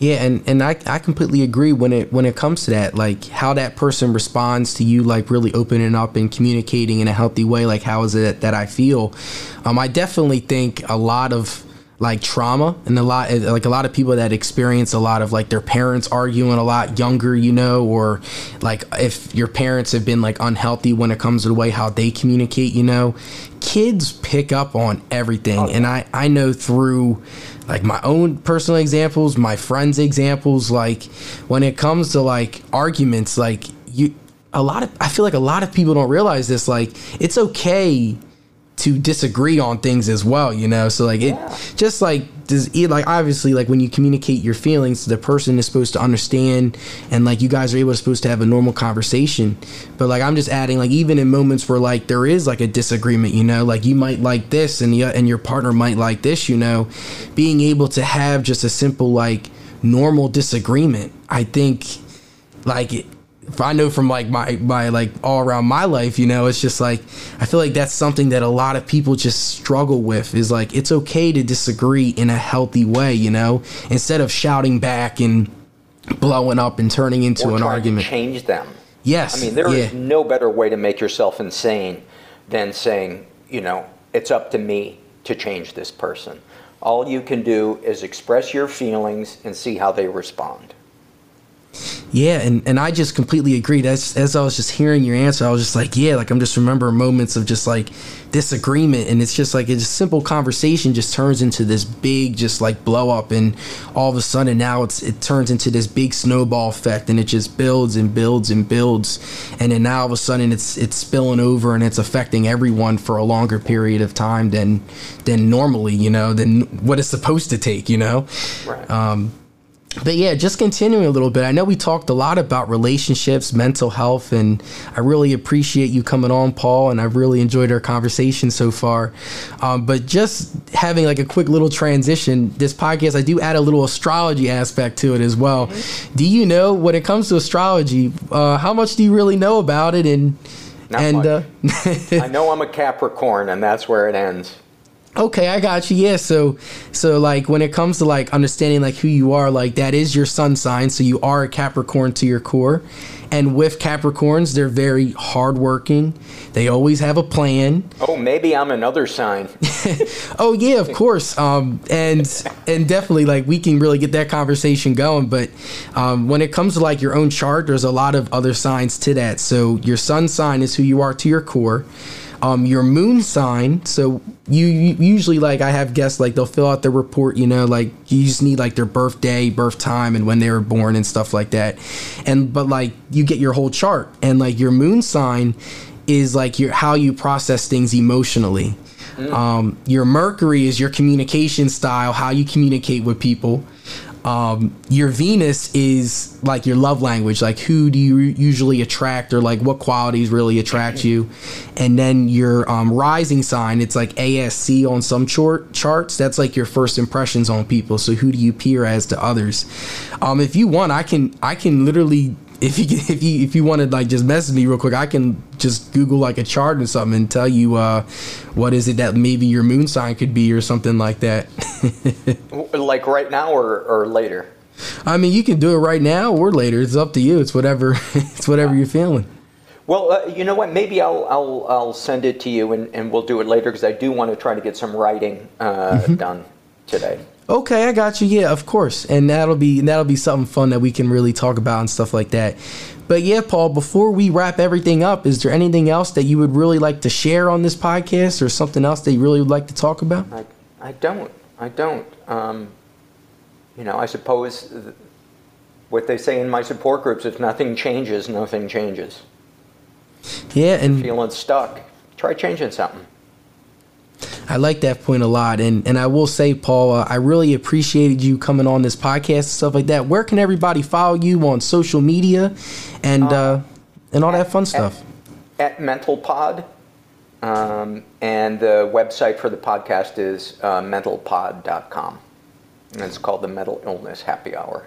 Yeah, 0.00 0.24
and, 0.24 0.42
and 0.46 0.62
I, 0.62 0.78
I 0.86 0.98
completely 0.98 1.42
agree 1.42 1.74
when 1.74 1.92
it 1.92 2.10
when 2.10 2.24
it 2.24 2.34
comes 2.34 2.64
to 2.64 2.70
that, 2.70 2.94
like 2.94 3.26
how 3.26 3.52
that 3.52 3.76
person 3.76 4.14
responds 4.14 4.72
to 4.74 4.84
you, 4.84 5.02
like 5.02 5.30
really 5.30 5.52
opening 5.52 5.94
up 5.94 6.16
and 6.16 6.32
communicating 6.32 7.00
in 7.00 7.06
a 7.08 7.12
healthy 7.12 7.44
way, 7.44 7.66
like 7.66 7.82
how 7.82 8.02
is 8.04 8.14
it 8.14 8.40
that 8.40 8.54
I 8.54 8.64
feel? 8.64 9.12
Um, 9.66 9.78
I 9.78 9.88
definitely 9.88 10.40
think 10.40 10.88
a 10.88 10.96
lot 10.96 11.34
of 11.34 11.62
like 12.00 12.22
trauma 12.22 12.74
and 12.86 12.98
a 12.98 13.02
lot 13.02 13.30
like 13.30 13.66
a 13.66 13.68
lot 13.68 13.84
of 13.84 13.92
people 13.92 14.16
that 14.16 14.32
experience 14.32 14.94
a 14.94 14.98
lot 14.98 15.20
of 15.20 15.32
like 15.32 15.50
their 15.50 15.60
parents 15.60 16.08
arguing 16.08 16.56
a 16.56 16.62
lot 16.62 16.98
younger 16.98 17.36
you 17.36 17.52
know 17.52 17.84
or 17.84 18.22
like 18.62 18.84
if 18.98 19.34
your 19.34 19.46
parents 19.46 19.92
have 19.92 20.02
been 20.02 20.22
like 20.22 20.38
unhealthy 20.40 20.94
when 20.94 21.10
it 21.10 21.18
comes 21.18 21.42
to 21.42 21.48
the 21.48 21.54
way 21.54 21.68
how 21.68 21.90
they 21.90 22.10
communicate 22.10 22.72
you 22.72 22.82
know 22.82 23.14
kids 23.60 24.12
pick 24.12 24.50
up 24.50 24.74
on 24.74 25.02
everything. 25.10 25.58
Oh, 25.58 25.68
and 25.68 25.86
i 25.86 26.06
i 26.14 26.26
know 26.26 26.54
through 26.54 27.22
like 27.68 27.82
my 27.82 28.00
own 28.02 28.38
personal 28.38 28.80
examples 28.80 29.36
my 29.36 29.56
friends 29.56 29.98
examples 29.98 30.70
like 30.70 31.04
when 31.48 31.62
it 31.62 31.76
comes 31.76 32.12
to 32.12 32.22
like 32.22 32.62
arguments 32.72 33.36
like 33.36 33.64
you 33.88 34.14
a 34.54 34.62
lot 34.62 34.82
of 34.82 34.90
i 35.02 35.08
feel 35.08 35.22
like 35.22 35.34
a 35.34 35.38
lot 35.38 35.62
of 35.62 35.70
people 35.70 35.92
don't 35.92 36.08
realize 36.08 36.48
this 36.48 36.66
like 36.66 36.92
it's 37.20 37.36
okay 37.36 38.16
to 38.76 38.98
disagree 38.98 39.58
on 39.58 39.78
things 39.78 40.08
as 40.08 40.24
well, 40.24 40.54
you 40.54 40.66
know. 40.66 40.88
So 40.88 41.04
like 41.04 41.20
it 41.20 41.36
just 41.76 42.00
like 42.00 42.46
does 42.46 42.68
it 42.74 42.88
like 42.88 43.06
obviously 43.06 43.52
like 43.52 43.68
when 43.68 43.78
you 43.78 43.90
communicate 43.90 44.42
your 44.42 44.54
feelings, 44.54 45.04
the 45.04 45.18
person 45.18 45.58
is 45.58 45.66
supposed 45.66 45.92
to 45.92 46.00
understand 46.00 46.78
and 47.10 47.24
like 47.24 47.42
you 47.42 47.48
guys 47.48 47.74
are 47.74 47.78
able 47.78 47.92
to 47.92 47.96
supposed 47.96 48.22
to 48.22 48.28
have 48.28 48.40
a 48.40 48.46
normal 48.46 48.72
conversation. 48.72 49.56
But 49.98 50.08
like 50.08 50.22
I'm 50.22 50.34
just 50.34 50.48
adding 50.48 50.78
like 50.78 50.90
even 50.90 51.18
in 51.18 51.28
moments 51.28 51.68
where 51.68 51.78
like 51.78 52.06
there 52.06 52.26
is 52.26 52.46
like 52.46 52.60
a 52.60 52.66
disagreement, 52.66 53.34
you 53.34 53.44
know, 53.44 53.64
like 53.64 53.84
you 53.84 53.94
might 53.94 54.20
like 54.20 54.50
this 54.50 54.80
and 54.80 54.92
the 54.92 55.04
and 55.04 55.28
your 55.28 55.38
partner 55.38 55.72
might 55.72 55.96
like 55.96 56.22
this, 56.22 56.48
you 56.48 56.56
know, 56.56 56.88
being 57.34 57.60
able 57.60 57.88
to 57.88 58.02
have 58.02 58.42
just 58.42 58.64
a 58.64 58.70
simple 58.70 59.12
like 59.12 59.50
normal 59.82 60.28
disagreement, 60.28 61.12
I 61.28 61.44
think 61.44 61.84
like 62.64 62.92
it, 62.92 63.06
I 63.58 63.72
know 63.72 63.90
from 63.90 64.08
like 64.08 64.28
my 64.28 64.56
my 64.56 64.88
like 64.90 65.10
all 65.22 65.40
around 65.40 65.66
my 65.66 65.84
life, 65.84 66.18
you 66.18 66.26
know, 66.26 66.46
it's 66.46 66.60
just 66.60 66.80
like 66.80 67.00
I 67.40 67.46
feel 67.46 67.58
like 67.58 67.72
that's 67.72 67.92
something 67.92 68.30
that 68.30 68.42
a 68.42 68.48
lot 68.48 68.76
of 68.76 68.86
people 68.86 69.16
just 69.16 69.50
struggle 69.50 70.02
with 70.02 70.34
is 70.34 70.50
like 70.50 70.74
it's 70.74 70.92
okay 70.92 71.32
to 71.32 71.42
disagree 71.42 72.10
in 72.10 72.30
a 72.30 72.36
healthy 72.36 72.84
way, 72.84 73.14
you 73.14 73.30
know, 73.30 73.62
instead 73.90 74.20
of 74.20 74.30
shouting 74.30 74.78
back 74.78 75.20
and 75.20 75.50
blowing 76.18 76.58
up 76.58 76.78
and 76.78 76.90
turning 76.90 77.22
into 77.22 77.48
Or 77.48 77.56
an 77.56 77.62
argument. 77.62 78.06
Change 78.06 78.44
them. 78.44 78.66
Yes. 79.02 79.40
I 79.40 79.46
mean, 79.46 79.54
there 79.54 79.72
is 79.72 79.92
yeah. 79.92 79.98
no 79.98 80.24
better 80.24 80.50
way 80.50 80.68
to 80.68 80.76
make 80.76 81.00
yourself 81.00 81.40
insane 81.40 82.02
than 82.48 82.72
saying, 82.72 83.26
you 83.48 83.60
know, 83.60 83.86
it's 84.12 84.30
up 84.30 84.50
to 84.50 84.58
me 84.58 84.98
to 85.24 85.34
change 85.34 85.74
this 85.74 85.90
person. 85.90 86.40
All 86.82 87.08
you 87.08 87.20
can 87.20 87.42
do 87.42 87.78
is 87.84 88.02
express 88.02 88.54
your 88.54 88.66
feelings 88.66 89.38
and 89.44 89.54
see 89.54 89.76
how 89.76 89.92
they 89.92 90.08
respond. 90.08 90.74
Yeah, 92.12 92.40
and, 92.40 92.66
and 92.66 92.80
I 92.80 92.90
just 92.90 93.14
completely 93.14 93.54
agreed. 93.54 93.86
As 93.86 94.16
as 94.16 94.34
I 94.34 94.42
was 94.42 94.56
just 94.56 94.72
hearing 94.72 95.04
your 95.04 95.14
answer, 95.14 95.46
I 95.46 95.50
was 95.50 95.62
just 95.62 95.76
like, 95.76 95.96
yeah, 95.96 96.16
like 96.16 96.30
I'm 96.30 96.40
just 96.40 96.56
remembering 96.56 96.96
moments 96.96 97.36
of 97.36 97.46
just 97.46 97.68
like 97.68 97.90
disagreement, 98.32 99.08
and 99.08 99.22
it's 99.22 99.32
just 99.32 99.54
like 99.54 99.68
a 99.68 99.78
simple 99.78 100.20
conversation 100.20 100.92
just 100.92 101.14
turns 101.14 101.40
into 101.40 101.64
this 101.64 101.84
big, 101.84 102.36
just 102.36 102.60
like 102.60 102.84
blow 102.84 103.10
up, 103.10 103.30
and 103.30 103.56
all 103.94 104.10
of 104.10 104.16
a 104.16 104.22
sudden 104.22 104.58
now 104.58 104.82
it's 104.82 105.02
it 105.04 105.20
turns 105.20 105.52
into 105.52 105.70
this 105.70 105.86
big 105.86 106.12
snowball 106.12 106.70
effect, 106.70 107.08
and 107.08 107.20
it 107.20 107.24
just 107.24 107.56
builds 107.56 107.94
and 107.94 108.12
builds 108.12 108.50
and 108.50 108.68
builds, 108.68 109.20
and 109.60 109.70
then 109.70 109.84
now 109.84 110.00
all 110.00 110.06
of 110.06 110.12
a 110.12 110.16
sudden 110.16 110.50
it's 110.50 110.76
it's 110.76 110.96
spilling 110.96 111.38
over 111.38 111.76
and 111.76 111.84
it's 111.84 111.98
affecting 111.98 112.48
everyone 112.48 112.98
for 112.98 113.18
a 113.18 113.24
longer 113.24 113.60
period 113.60 114.00
of 114.02 114.12
time 114.14 114.50
than 114.50 114.82
than 115.26 115.48
normally, 115.48 115.94
you 115.94 116.10
know, 116.10 116.32
than 116.32 116.62
what 116.84 116.98
it's 116.98 117.08
supposed 117.08 117.50
to 117.50 117.58
take, 117.58 117.88
you 117.88 117.98
know. 117.98 118.26
Right. 118.66 118.90
Um, 118.90 119.32
but 120.04 120.14
yeah, 120.14 120.34
just 120.34 120.58
continuing 120.58 121.04
a 121.04 121.10
little 121.10 121.30
bit. 121.30 121.42
I 121.42 121.50
know 121.50 121.64
we 121.64 121.74
talked 121.74 122.10
a 122.10 122.14
lot 122.14 122.38
about 122.38 122.68
relationships, 122.68 123.52
mental 123.52 123.90
health, 123.90 124.32
and 124.32 124.62
I 124.96 125.00
really 125.00 125.32
appreciate 125.32 125.90
you 125.90 126.04
coming 126.04 126.30
on, 126.30 126.52
Paul, 126.52 126.90
and 126.90 127.00
I've 127.00 127.16
really 127.16 127.40
enjoyed 127.40 127.72
our 127.72 127.80
conversation 127.80 128.52
so 128.52 128.70
far. 128.70 129.12
Um, 129.60 129.86
but 129.86 130.06
just 130.06 130.56
having 130.70 131.06
like 131.06 131.18
a 131.18 131.24
quick 131.24 131.48
little 131.48 131.68
transition, 131.68 132.50
this 132.56 132.72
podcast, 132.72 133.18
I 133.18 133.22
do 133.22 133.40
add 133.40 133.56
a 133.56 133.60
little 133.60 133.82
astrology 133.82 134.48
aspect 134.48 134.96
to 134.98 135.16
it 135.16 135.20
as 135.20 135.34
well. 135.34 135.68
Do 136.14 136.24
you 136.24 136.46
know 136.46 136.72
when 136.72 136.94
it 136.94 137.04
comes 137.04 137.28
to 137.30 137.36
astrology, 137.36 138.12
uh, 138.30 138.58
how 138.58 138.72
much 138.72 138.94
do 138.94 139.02
you 139.02 139.12
really 139.12 139.36
know 139.36 139.58
about 139.58 139.96
it? 139.96 140.06
And 140.06 140.38
Not 140.88 141.00
and 141.02 141.16
much. 141.16 141.26
uh, 141.26 142.22
I 142.24 142.28
know 142.28 142.52
I'm 142.52 142.60
a 142.60 142.68
Capricorn, 142.68 143.48
and 143.48 143.60
that's 143.60 143.88
where 143.88 144.08
it 144.08 144.14
ends. 144.14 144.56
Okay, 145.16 145.48
I 145.48 145.58
got 145.58 145.90
you. 145.90 145.96
Yeah, 145.96 146.16
so 146.16 146.56
so 146.92 147.18
like 147.18 147.48
when 147.48 147.62
it 147.62 147.72
comes 147.72 147.98
to 147.98 148.04
like 148.04 148.32
understanding 148.32 148.80
like 148.80 148.94
who 148.94 149.08
you 149.08 149.32
are, 149.32 149.50
like 149.50 149.74
that 149.74 149.92
is 149.92 150.14
your 150.14 150.26
sun 150.26 150.54
sign, 150.54 150.88
so 150.90 151.02
you 151.02 151.20
are 151.20 151.42
a 151.42 151.48
Capricorn 151.48 152.12
to 152.14 152.26
your 152.26 152.40
core. 152.40 152.82
And 153.32 153.54
with 153.54 153.78
Capricorns, 153.78 154.54
they're 154.54 154.68
very 154.68 155.12
hardworking. 155.12 156.14
They 156.52 156.66
always 156.66 156.98
have 156.98 157.16
a 157.16 157.22
plan. 157.22 157.88
Oh, 158.00 158.16
maybe 158.16 158.56
I'm 158.56 158.70
another 158.70 159.06
sign. 159.06 159.48
Oh 160.38 160.52
yeah, 160.52 160.78
of 160.78 160.92
course. 160.92 161.36
Um, 161.38 161.80
and 161.90 162.20
and 162.66 162.88
definitely 162.88 163.24
like 163.24 163.46
we 163.46 163.58
can 163.58 163.78
really 163.78 163.98
get 163.98 164.12
that 164.12 164.28
conversation 164.28 164.94
going. 164.94 165.28
But 165.28 165.50
um, 165.94 166.28
when 166.28 166.40
it 166.42 166.52
comes 166.52 166.74
to 166.74 166.80
like 166.80 167.02
your 167.02 167.14
own 167.14 167.30
chart, 167.30 167.66
there's 167.66 167.84
a 167.84 167.90
lot 167.90 168.14
of 168.14 168.32
other 168.32 168.54
signs 168.54 168.98
to 169.00 169.14
that. 169.14 169.40
So 169.40 169.76
your 169.76 169.96
sun 169.96 170.28
sign 170.28 170.62
is 170.62 170.74
who 170.74 170.82
you 170.82 171.00
are 171.00 171.14
to 171.14 171.28
your 171.28 171.40
core. 171.42 171.84
Um, 172.42 172.64
your 172.64 172.82
moon 172.82 173.20
sign. 173.22 173.84
So 173.84 174.22
you, 174.48 174.66
you 174.66 174.94
usually 174.94 175.38
like 175.38 175.60
I 175.60 175.70
have 175.70 175.92
guests 175.92 176.20
like 176.20 176.34
they'll 176.34 176.46
fill 176.46 176.66
out 176.66 176.82
their 176.82 176.90
report. 176.90 177.36
You 177.36 177.46
know, 177.46 177.66
like 177.66 177.90
you 178.10 178.24
just 178.24 178.42
need 178.42 178.58
like 178.58 178.76
their 178.76 178.86
birthday, 178.86 179.50
birth 179.50 179.78
time, 179.78 180.16
and 180.16 180.26
when 180.26 180.38
they 180.38 180.50
were 180.50 180.60
born 180.60 180.96
and 180.96 181.06
stuff 181.06 181.34
like 181.34 181.50
that. 181.50 181.78
And 182.26 182.52
but 182.52 182.66
like 182.66 182.92
you 183.10 183.24
get 183.24 183.38
your 183.38 183.52
whole 183.52 183.70
chart, 183.70 184.08
and 184.22 184.38
like 184.38 184.58
your 184.58 184.70
moon 184.70 185.02
sign 185.02 185.54
is 186.06 186.34
like 186.34 186.58
your 186.58 186.72
how 186.72 186.94
you 186.94 187.12
process 187.12 187.68
things 187.68 187.94
emotionally. 187.94 188.74
Um, 189.28 189.76
your 189.86 190.06
Mercury 190.06 190.66
is 190.66 190.80
your 190.80 190.88
communication 190.88 191.68
style, 191.68 192.12
how 192.12 192.30
you 192.30 192.44
communicate 192.44 193.04
with 193.04 193.20
people. 193.20 193.62
Um, 194.24 194.76
your 194.88 195.08
Venus 195.08 195.74
is 195.74 196.38
like 196.42 196.66
your 196.66 196.76
love 196.76 197.02
language, 197.02 197.40
like 197.40 197.58
who 197.58 197.90
do 197.90 197.98
you 197.98 198.16
usually 198.16 198.82
attract, 198.82 199.32
or 199.32 199.40
like 199.40 199.60
what 199.60 199.78
qualities 199.78 200.30
really 200.30 200.58
attract 200.58 201.04
you. 201.04 201.30
And 201.76 201.98
then 201.98 202.28
your 202.28 202.70
um, 202.70 202.92
rising 202.92 203.42
sign, 203.42 203.80
it's 203.80 203.96
like 203.96 204.10
ASC 204.14 204.88
on 204.90 205.02
some 205.02 205.26
chart 205.26 205.72
charts. 205.72 206.16
That's 206.16 206.38
like 206.38 206.56
your 206.56 206.66
first 206.66 206.98
impressions 206.98 207.48
on 207.48 207.64
people. 207.64 207.98
So 207.98 208.12
who 208.12 208.32
do 208.32 208.38
you 208.38 208.52
peer 208.52 208.84
as 208.84 209.06
to 209.06 209.22
others? 209.22 209.64
Um, 210.20 210.40
if 210.40 210.54
you 210.54 210.68
want, 210.68 210.92
I 210.92 211.02
can 211.02 211.34
I 211.42 211.54
can 211.54 211.84
literally 211.84 212.36
if 212.62 212.78
you 212.78 212.84
if 212.90 213.22
you 213.22 213.42
if 213.42 213.54
you 213.54 213.64
want 213.64 213.80
to 213.80 213.88
like 213.88 214.08
just 214.08 214.22
message 214.22 214.54
me 214.54 214.66
real 214.66 214.76
quick, 214.76 214.92
I 214.92 215.06
can 215.06 215.42
just 215.56 215.94
Google 215.94 216.18
like 216.18 216.36
a 216.36 216.42
chart 216.42 216.82
or 216.82 216.86
something 216.86 217.16
and 217.16 217.30
tell 217.30 217.48
you 217.48 217.76
uh, 217.76 218.02
what 218.54 218.74
is 218.74 218.86
it 218.86 218.98
that 218.98 219.14
maybe 219.14 219.46
your 219.46 219.62
moon 219.62 219.86
sign 219.86 220.14
could 220.14 220.34
be 220.34 220.52
or 220.52 220.60
something 220.60 220.98
like 220.98 221.20
that. 221.20 221.48
like 222.74 223.06
right 223.06 223.30
now 223.30 223.52
or, 223.52 223.80
or 223.80 224.06
later? 224.06 224.52
I 225.06 225.16
mean, 225.16 225.32
you 225.32 225.42
can 225.42 225.58
do 225.58 225.74
it 225.74 225.78
right 225.78 226.02
now 226.02 226.32
or 226.32 226.52
later. 226.52 226.82
It's 226.82 226.96
up 226.96 227.14
to 227.14 227.20
you. 227.20 227.40
It's 227.40 227.54
whatever. 227.54 227.96
It's 228.14 228.46
whatever 228.46 228.74
you're 228.74 228.86
feeling. 228.86 229.26
Well, 229.86 230.12
uh, 230.12 230.26
you 230.26 230.44
know 230.44 230.54
what? 230.54 230.72
Maybe 230.72 231.00
I'll, 231.00 231.26
I'll, 231.28 231.66
I'll 231.68 231.92
send 231.92 232.24
it 232.24 232.40
to 232.40 232.50
you 232.50 232.72
and, 232.72 232.94
and 232.94 233.10
we'll 233.10 233.26
do 233.26 233.40
it 233.40 233.46
later 233.46 233.70
because 233.70 233.84
I 233.84 233.92
do 233.92 234.12
want 234.12 234.30
to 234.30 234.36
try 234.36 234.54
to 234.54 234.60
get 234.60 234.76
some 234.76 234.94
writing 234.94 235.48
uh, 235.58 236.06
done 236.08 236.44
today. 236.86 237.18
Okay, 237.50 237.88
I 237.88 237.92
got 237.92 238.20
you. 238.20 238.28
Yeah, 238.28 238.52
of 238.52 238.64
course, 238.64 239.04
and 239.04 239.28
that'll 239.28 239.56
be 239.56 239.80
that'll 239.80 240.04
be 240.04 240.14
something 240.14 240.46
fun 240.46 240.70
that 240.70 240.78
we 240.78 240.92
can 240.92 241.10
really 241.10 241.32
talk 241.32 241.58
about 241.58 241.80
and 241.80 241.90
stuff 241.90 242.14
like 242.14 242.30
that. 242.30 242.56
But 243.08 243.22
yeah, 243.22 243.40
Paul, 243.40 243.70
before 243.70 244.12
we 244.12 244.30
wrap 244.30 244.60
everything 244.60 245.02
up, 245.02 245.26
is 245.26 245.42
there 245.42 245.50
anything 245.50 245.90
else 245.90 246.12
that 246.12 246.22
you 246.22 246.38
would 246.38 246.54
really 246.54 246.78
like 246.78 247.00
to 247.00 247.10
share 247.10 247.50
on 247.50 247.62
this 247.62 247.74
podcast, 247.74 248.40
or 248.40 248.48
something 248.48 248.84
else 248.84 249.00
that 249.00 249.12
you 249.12 249.20
really 249.20 249.40
would 249.40 249.50
like 249.50 249.66
to 249.66 249.74
talk 249.74 250.00
about? 250.00 250.32
I, 250.32 250.44
I 250.80 250.92
don't. 250.92 251.32
I 251.58 251.70
don't. 251.70 252.06
Um, 252.28 252.68
you 253.76 253.82
know, 253.82 253.98
I 253.98 254.06
suppose 254.06 254.68
th- 254.68 254.94
what 255.88 256.06
they 256.06 256.18
say 256.18 256.40
in 256.40 256.48
my 256.48 256.62
support 256.62 257.02
groups 257.02 257.24
if 257.24 257.40
nothing 257.40 257.74
changes, 257.74 258.28
nothing 258.28 258.68
changes. 258.68 259.22
Yeah, 260.54 260.76
and 260.76 261.02
Feeling 261.02 261.30
stuck, 261.30 261.80
try 262.16 262.32
changing 262.32 262.70
something. 262.70 263.06
I 264.48 264.56
like 264.56 264.80
that 264.80 265.02
point 265.02 265.22
a 265.22 265.26
lot, 265.26 265.60
and 265.60 265.86
and 265.86 265.98
I 265.98 266.06
will 266.06 266.26
say, 266.26 266.54
Paul, 266.54 266.92
uh, 266.92 267.06
I 267.08 267.16
really 267.16 267.54
appreciated 267.54 268.22
you 268.22 268.38
coming 268.38 268.66
on 268.66 268.82
this 268.82 268.96
podcast 268.96 269.36
and 269.36 269.44
stuff 269.44 269.74
like 269.74 269.86
that. 269.86 270.06
Where 270.06 270.24
can 270.24 270.38
everybody 270.38 270.82
follow 270.82 271.14
you 271.14 271.46
on 271.48 271.60
social 271.60 272.00
media, 272.00 272.54
and 273.02 273.24
uh, 273.24 273.60
and 274.12 274.24
all 274.24 274.32
that 274.32 274.50
fun 274.50 274.66
stuff? 274.66 275.02
At 275.58 275.78
MentalPod. 275.78 276.64
Um, 277.42 278.04
and 278.20 278.60
the 278.60 278.90
website 278.92 279.38
for 279.38 279.48
the 279.48 279.56
podcast 279.56 280.18
is 280.18 280.58
uh, 280.62 280.82
mentalpod.com. 280.82 282.18
And 282.92 283.02
it's 283.02 283.18
called 283.18 283.42
the 283.42 283.48
Mental 283.48 283.80
Illness 283.84 284.22
Happy 284.22 284.54
Hour. 284.54 284.86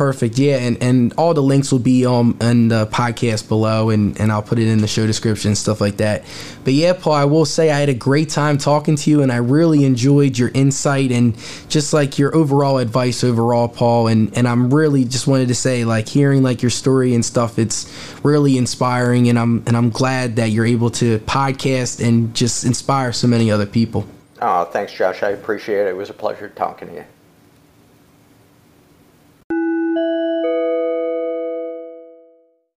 Perfect. 0.00 0.38
Yeah, 0.38 0.56
and, 0.56 0.82
and 0.82 1.12
all 1.18 1.34
the 1.34 1.42
links 1.42 1.70
will 1.70 1.78
be 1.78 2.06
um 2.06 2.34
in 2.40 2.68
the 2.68 2.86
podcast 2.86 3.48
below, 3.48 3.90
and, 3.90 4.18
and 4.18 4.32
I'll 4.32 4.40
put 4.40 4.58
it 4.58 4.66
in 4.66 4.78
the 4.78 4.88
show 4.88 5.06
description 5.06 5.48
and 5.48 5.58
stuff 5.58 5.78
like 5.78 5.98
that. 5.98 6.24
But 6.64 6.72
yeah, 6.72 6.94
Paul, 6.94 7.12
I 7.12 7.26
will 7.26 7.44
say 7.44 7.70
I 7.70 7.80
had 7.80 7.90
a 7.90 7.94
great 7.94 8.30
time 8.30 8.56
talking 8.56 8.96
to 8.96 9.10
you, 9.10 9.20
and 9.20 9.30
I 9.30 9.36
really 9.36 9.84
enjoyed 9.84 10.38
your 10.38 10.48
insight 10.54 11.12
and 11.12 11.36
just 11.68 11.92
like 11.92 12.18
your 12.18 12.34
overall 12.34 12.78
advice 12.78 13.22
overall, 13.22 13.68
Paul. 13.68 14.06
And 14.06 14.34
and 14.34 14.48
I'm 14.48 14.72
really 14.72 15.04
just 15.04 15.26
wanted 15.26 15.48
to 15.48 15.54
say 15.54 15.84
like 15.84 16.08
hearing 16.08 16.42
like 16.42 16.62
your 16.62 16.70
story 16.70 17.14
and 17.14 17.22
stuff, 17.22 17.58
it's 17.58 17.84
really 18.22 18.56
inspiring, 18.56 19.28
and 19.28 19.38
I'm 19.38 19.62
and 19.66 19.76
I'm 19.76 19.90
glad 19.90 20.36
that 20.36 20.46
you're 20.46 20.64
able 20.64 20.88
to 20.92 21.18
podcast 21.18 22.02
and 22.02 22.34
just 22.34 22.64
inspire 22.64 23.12
so 23.12 23.28
many 23.28 23.50
other 23.50 23.66
people. 23.66 24.06
Oh, 24.40 24.64
thanks, 24.64 24.94
Josh. 24.94 25.22
I 25.22 25.28
appreciate 25.32 25.80
it. 25.80 25.88
It 25.88 25.96
was 25.98 26.08
a 26.08 26.14
pleasure 26.14 26.48
talking 26.48 26.88
to 26.88 26.94
you. 26.94 27.04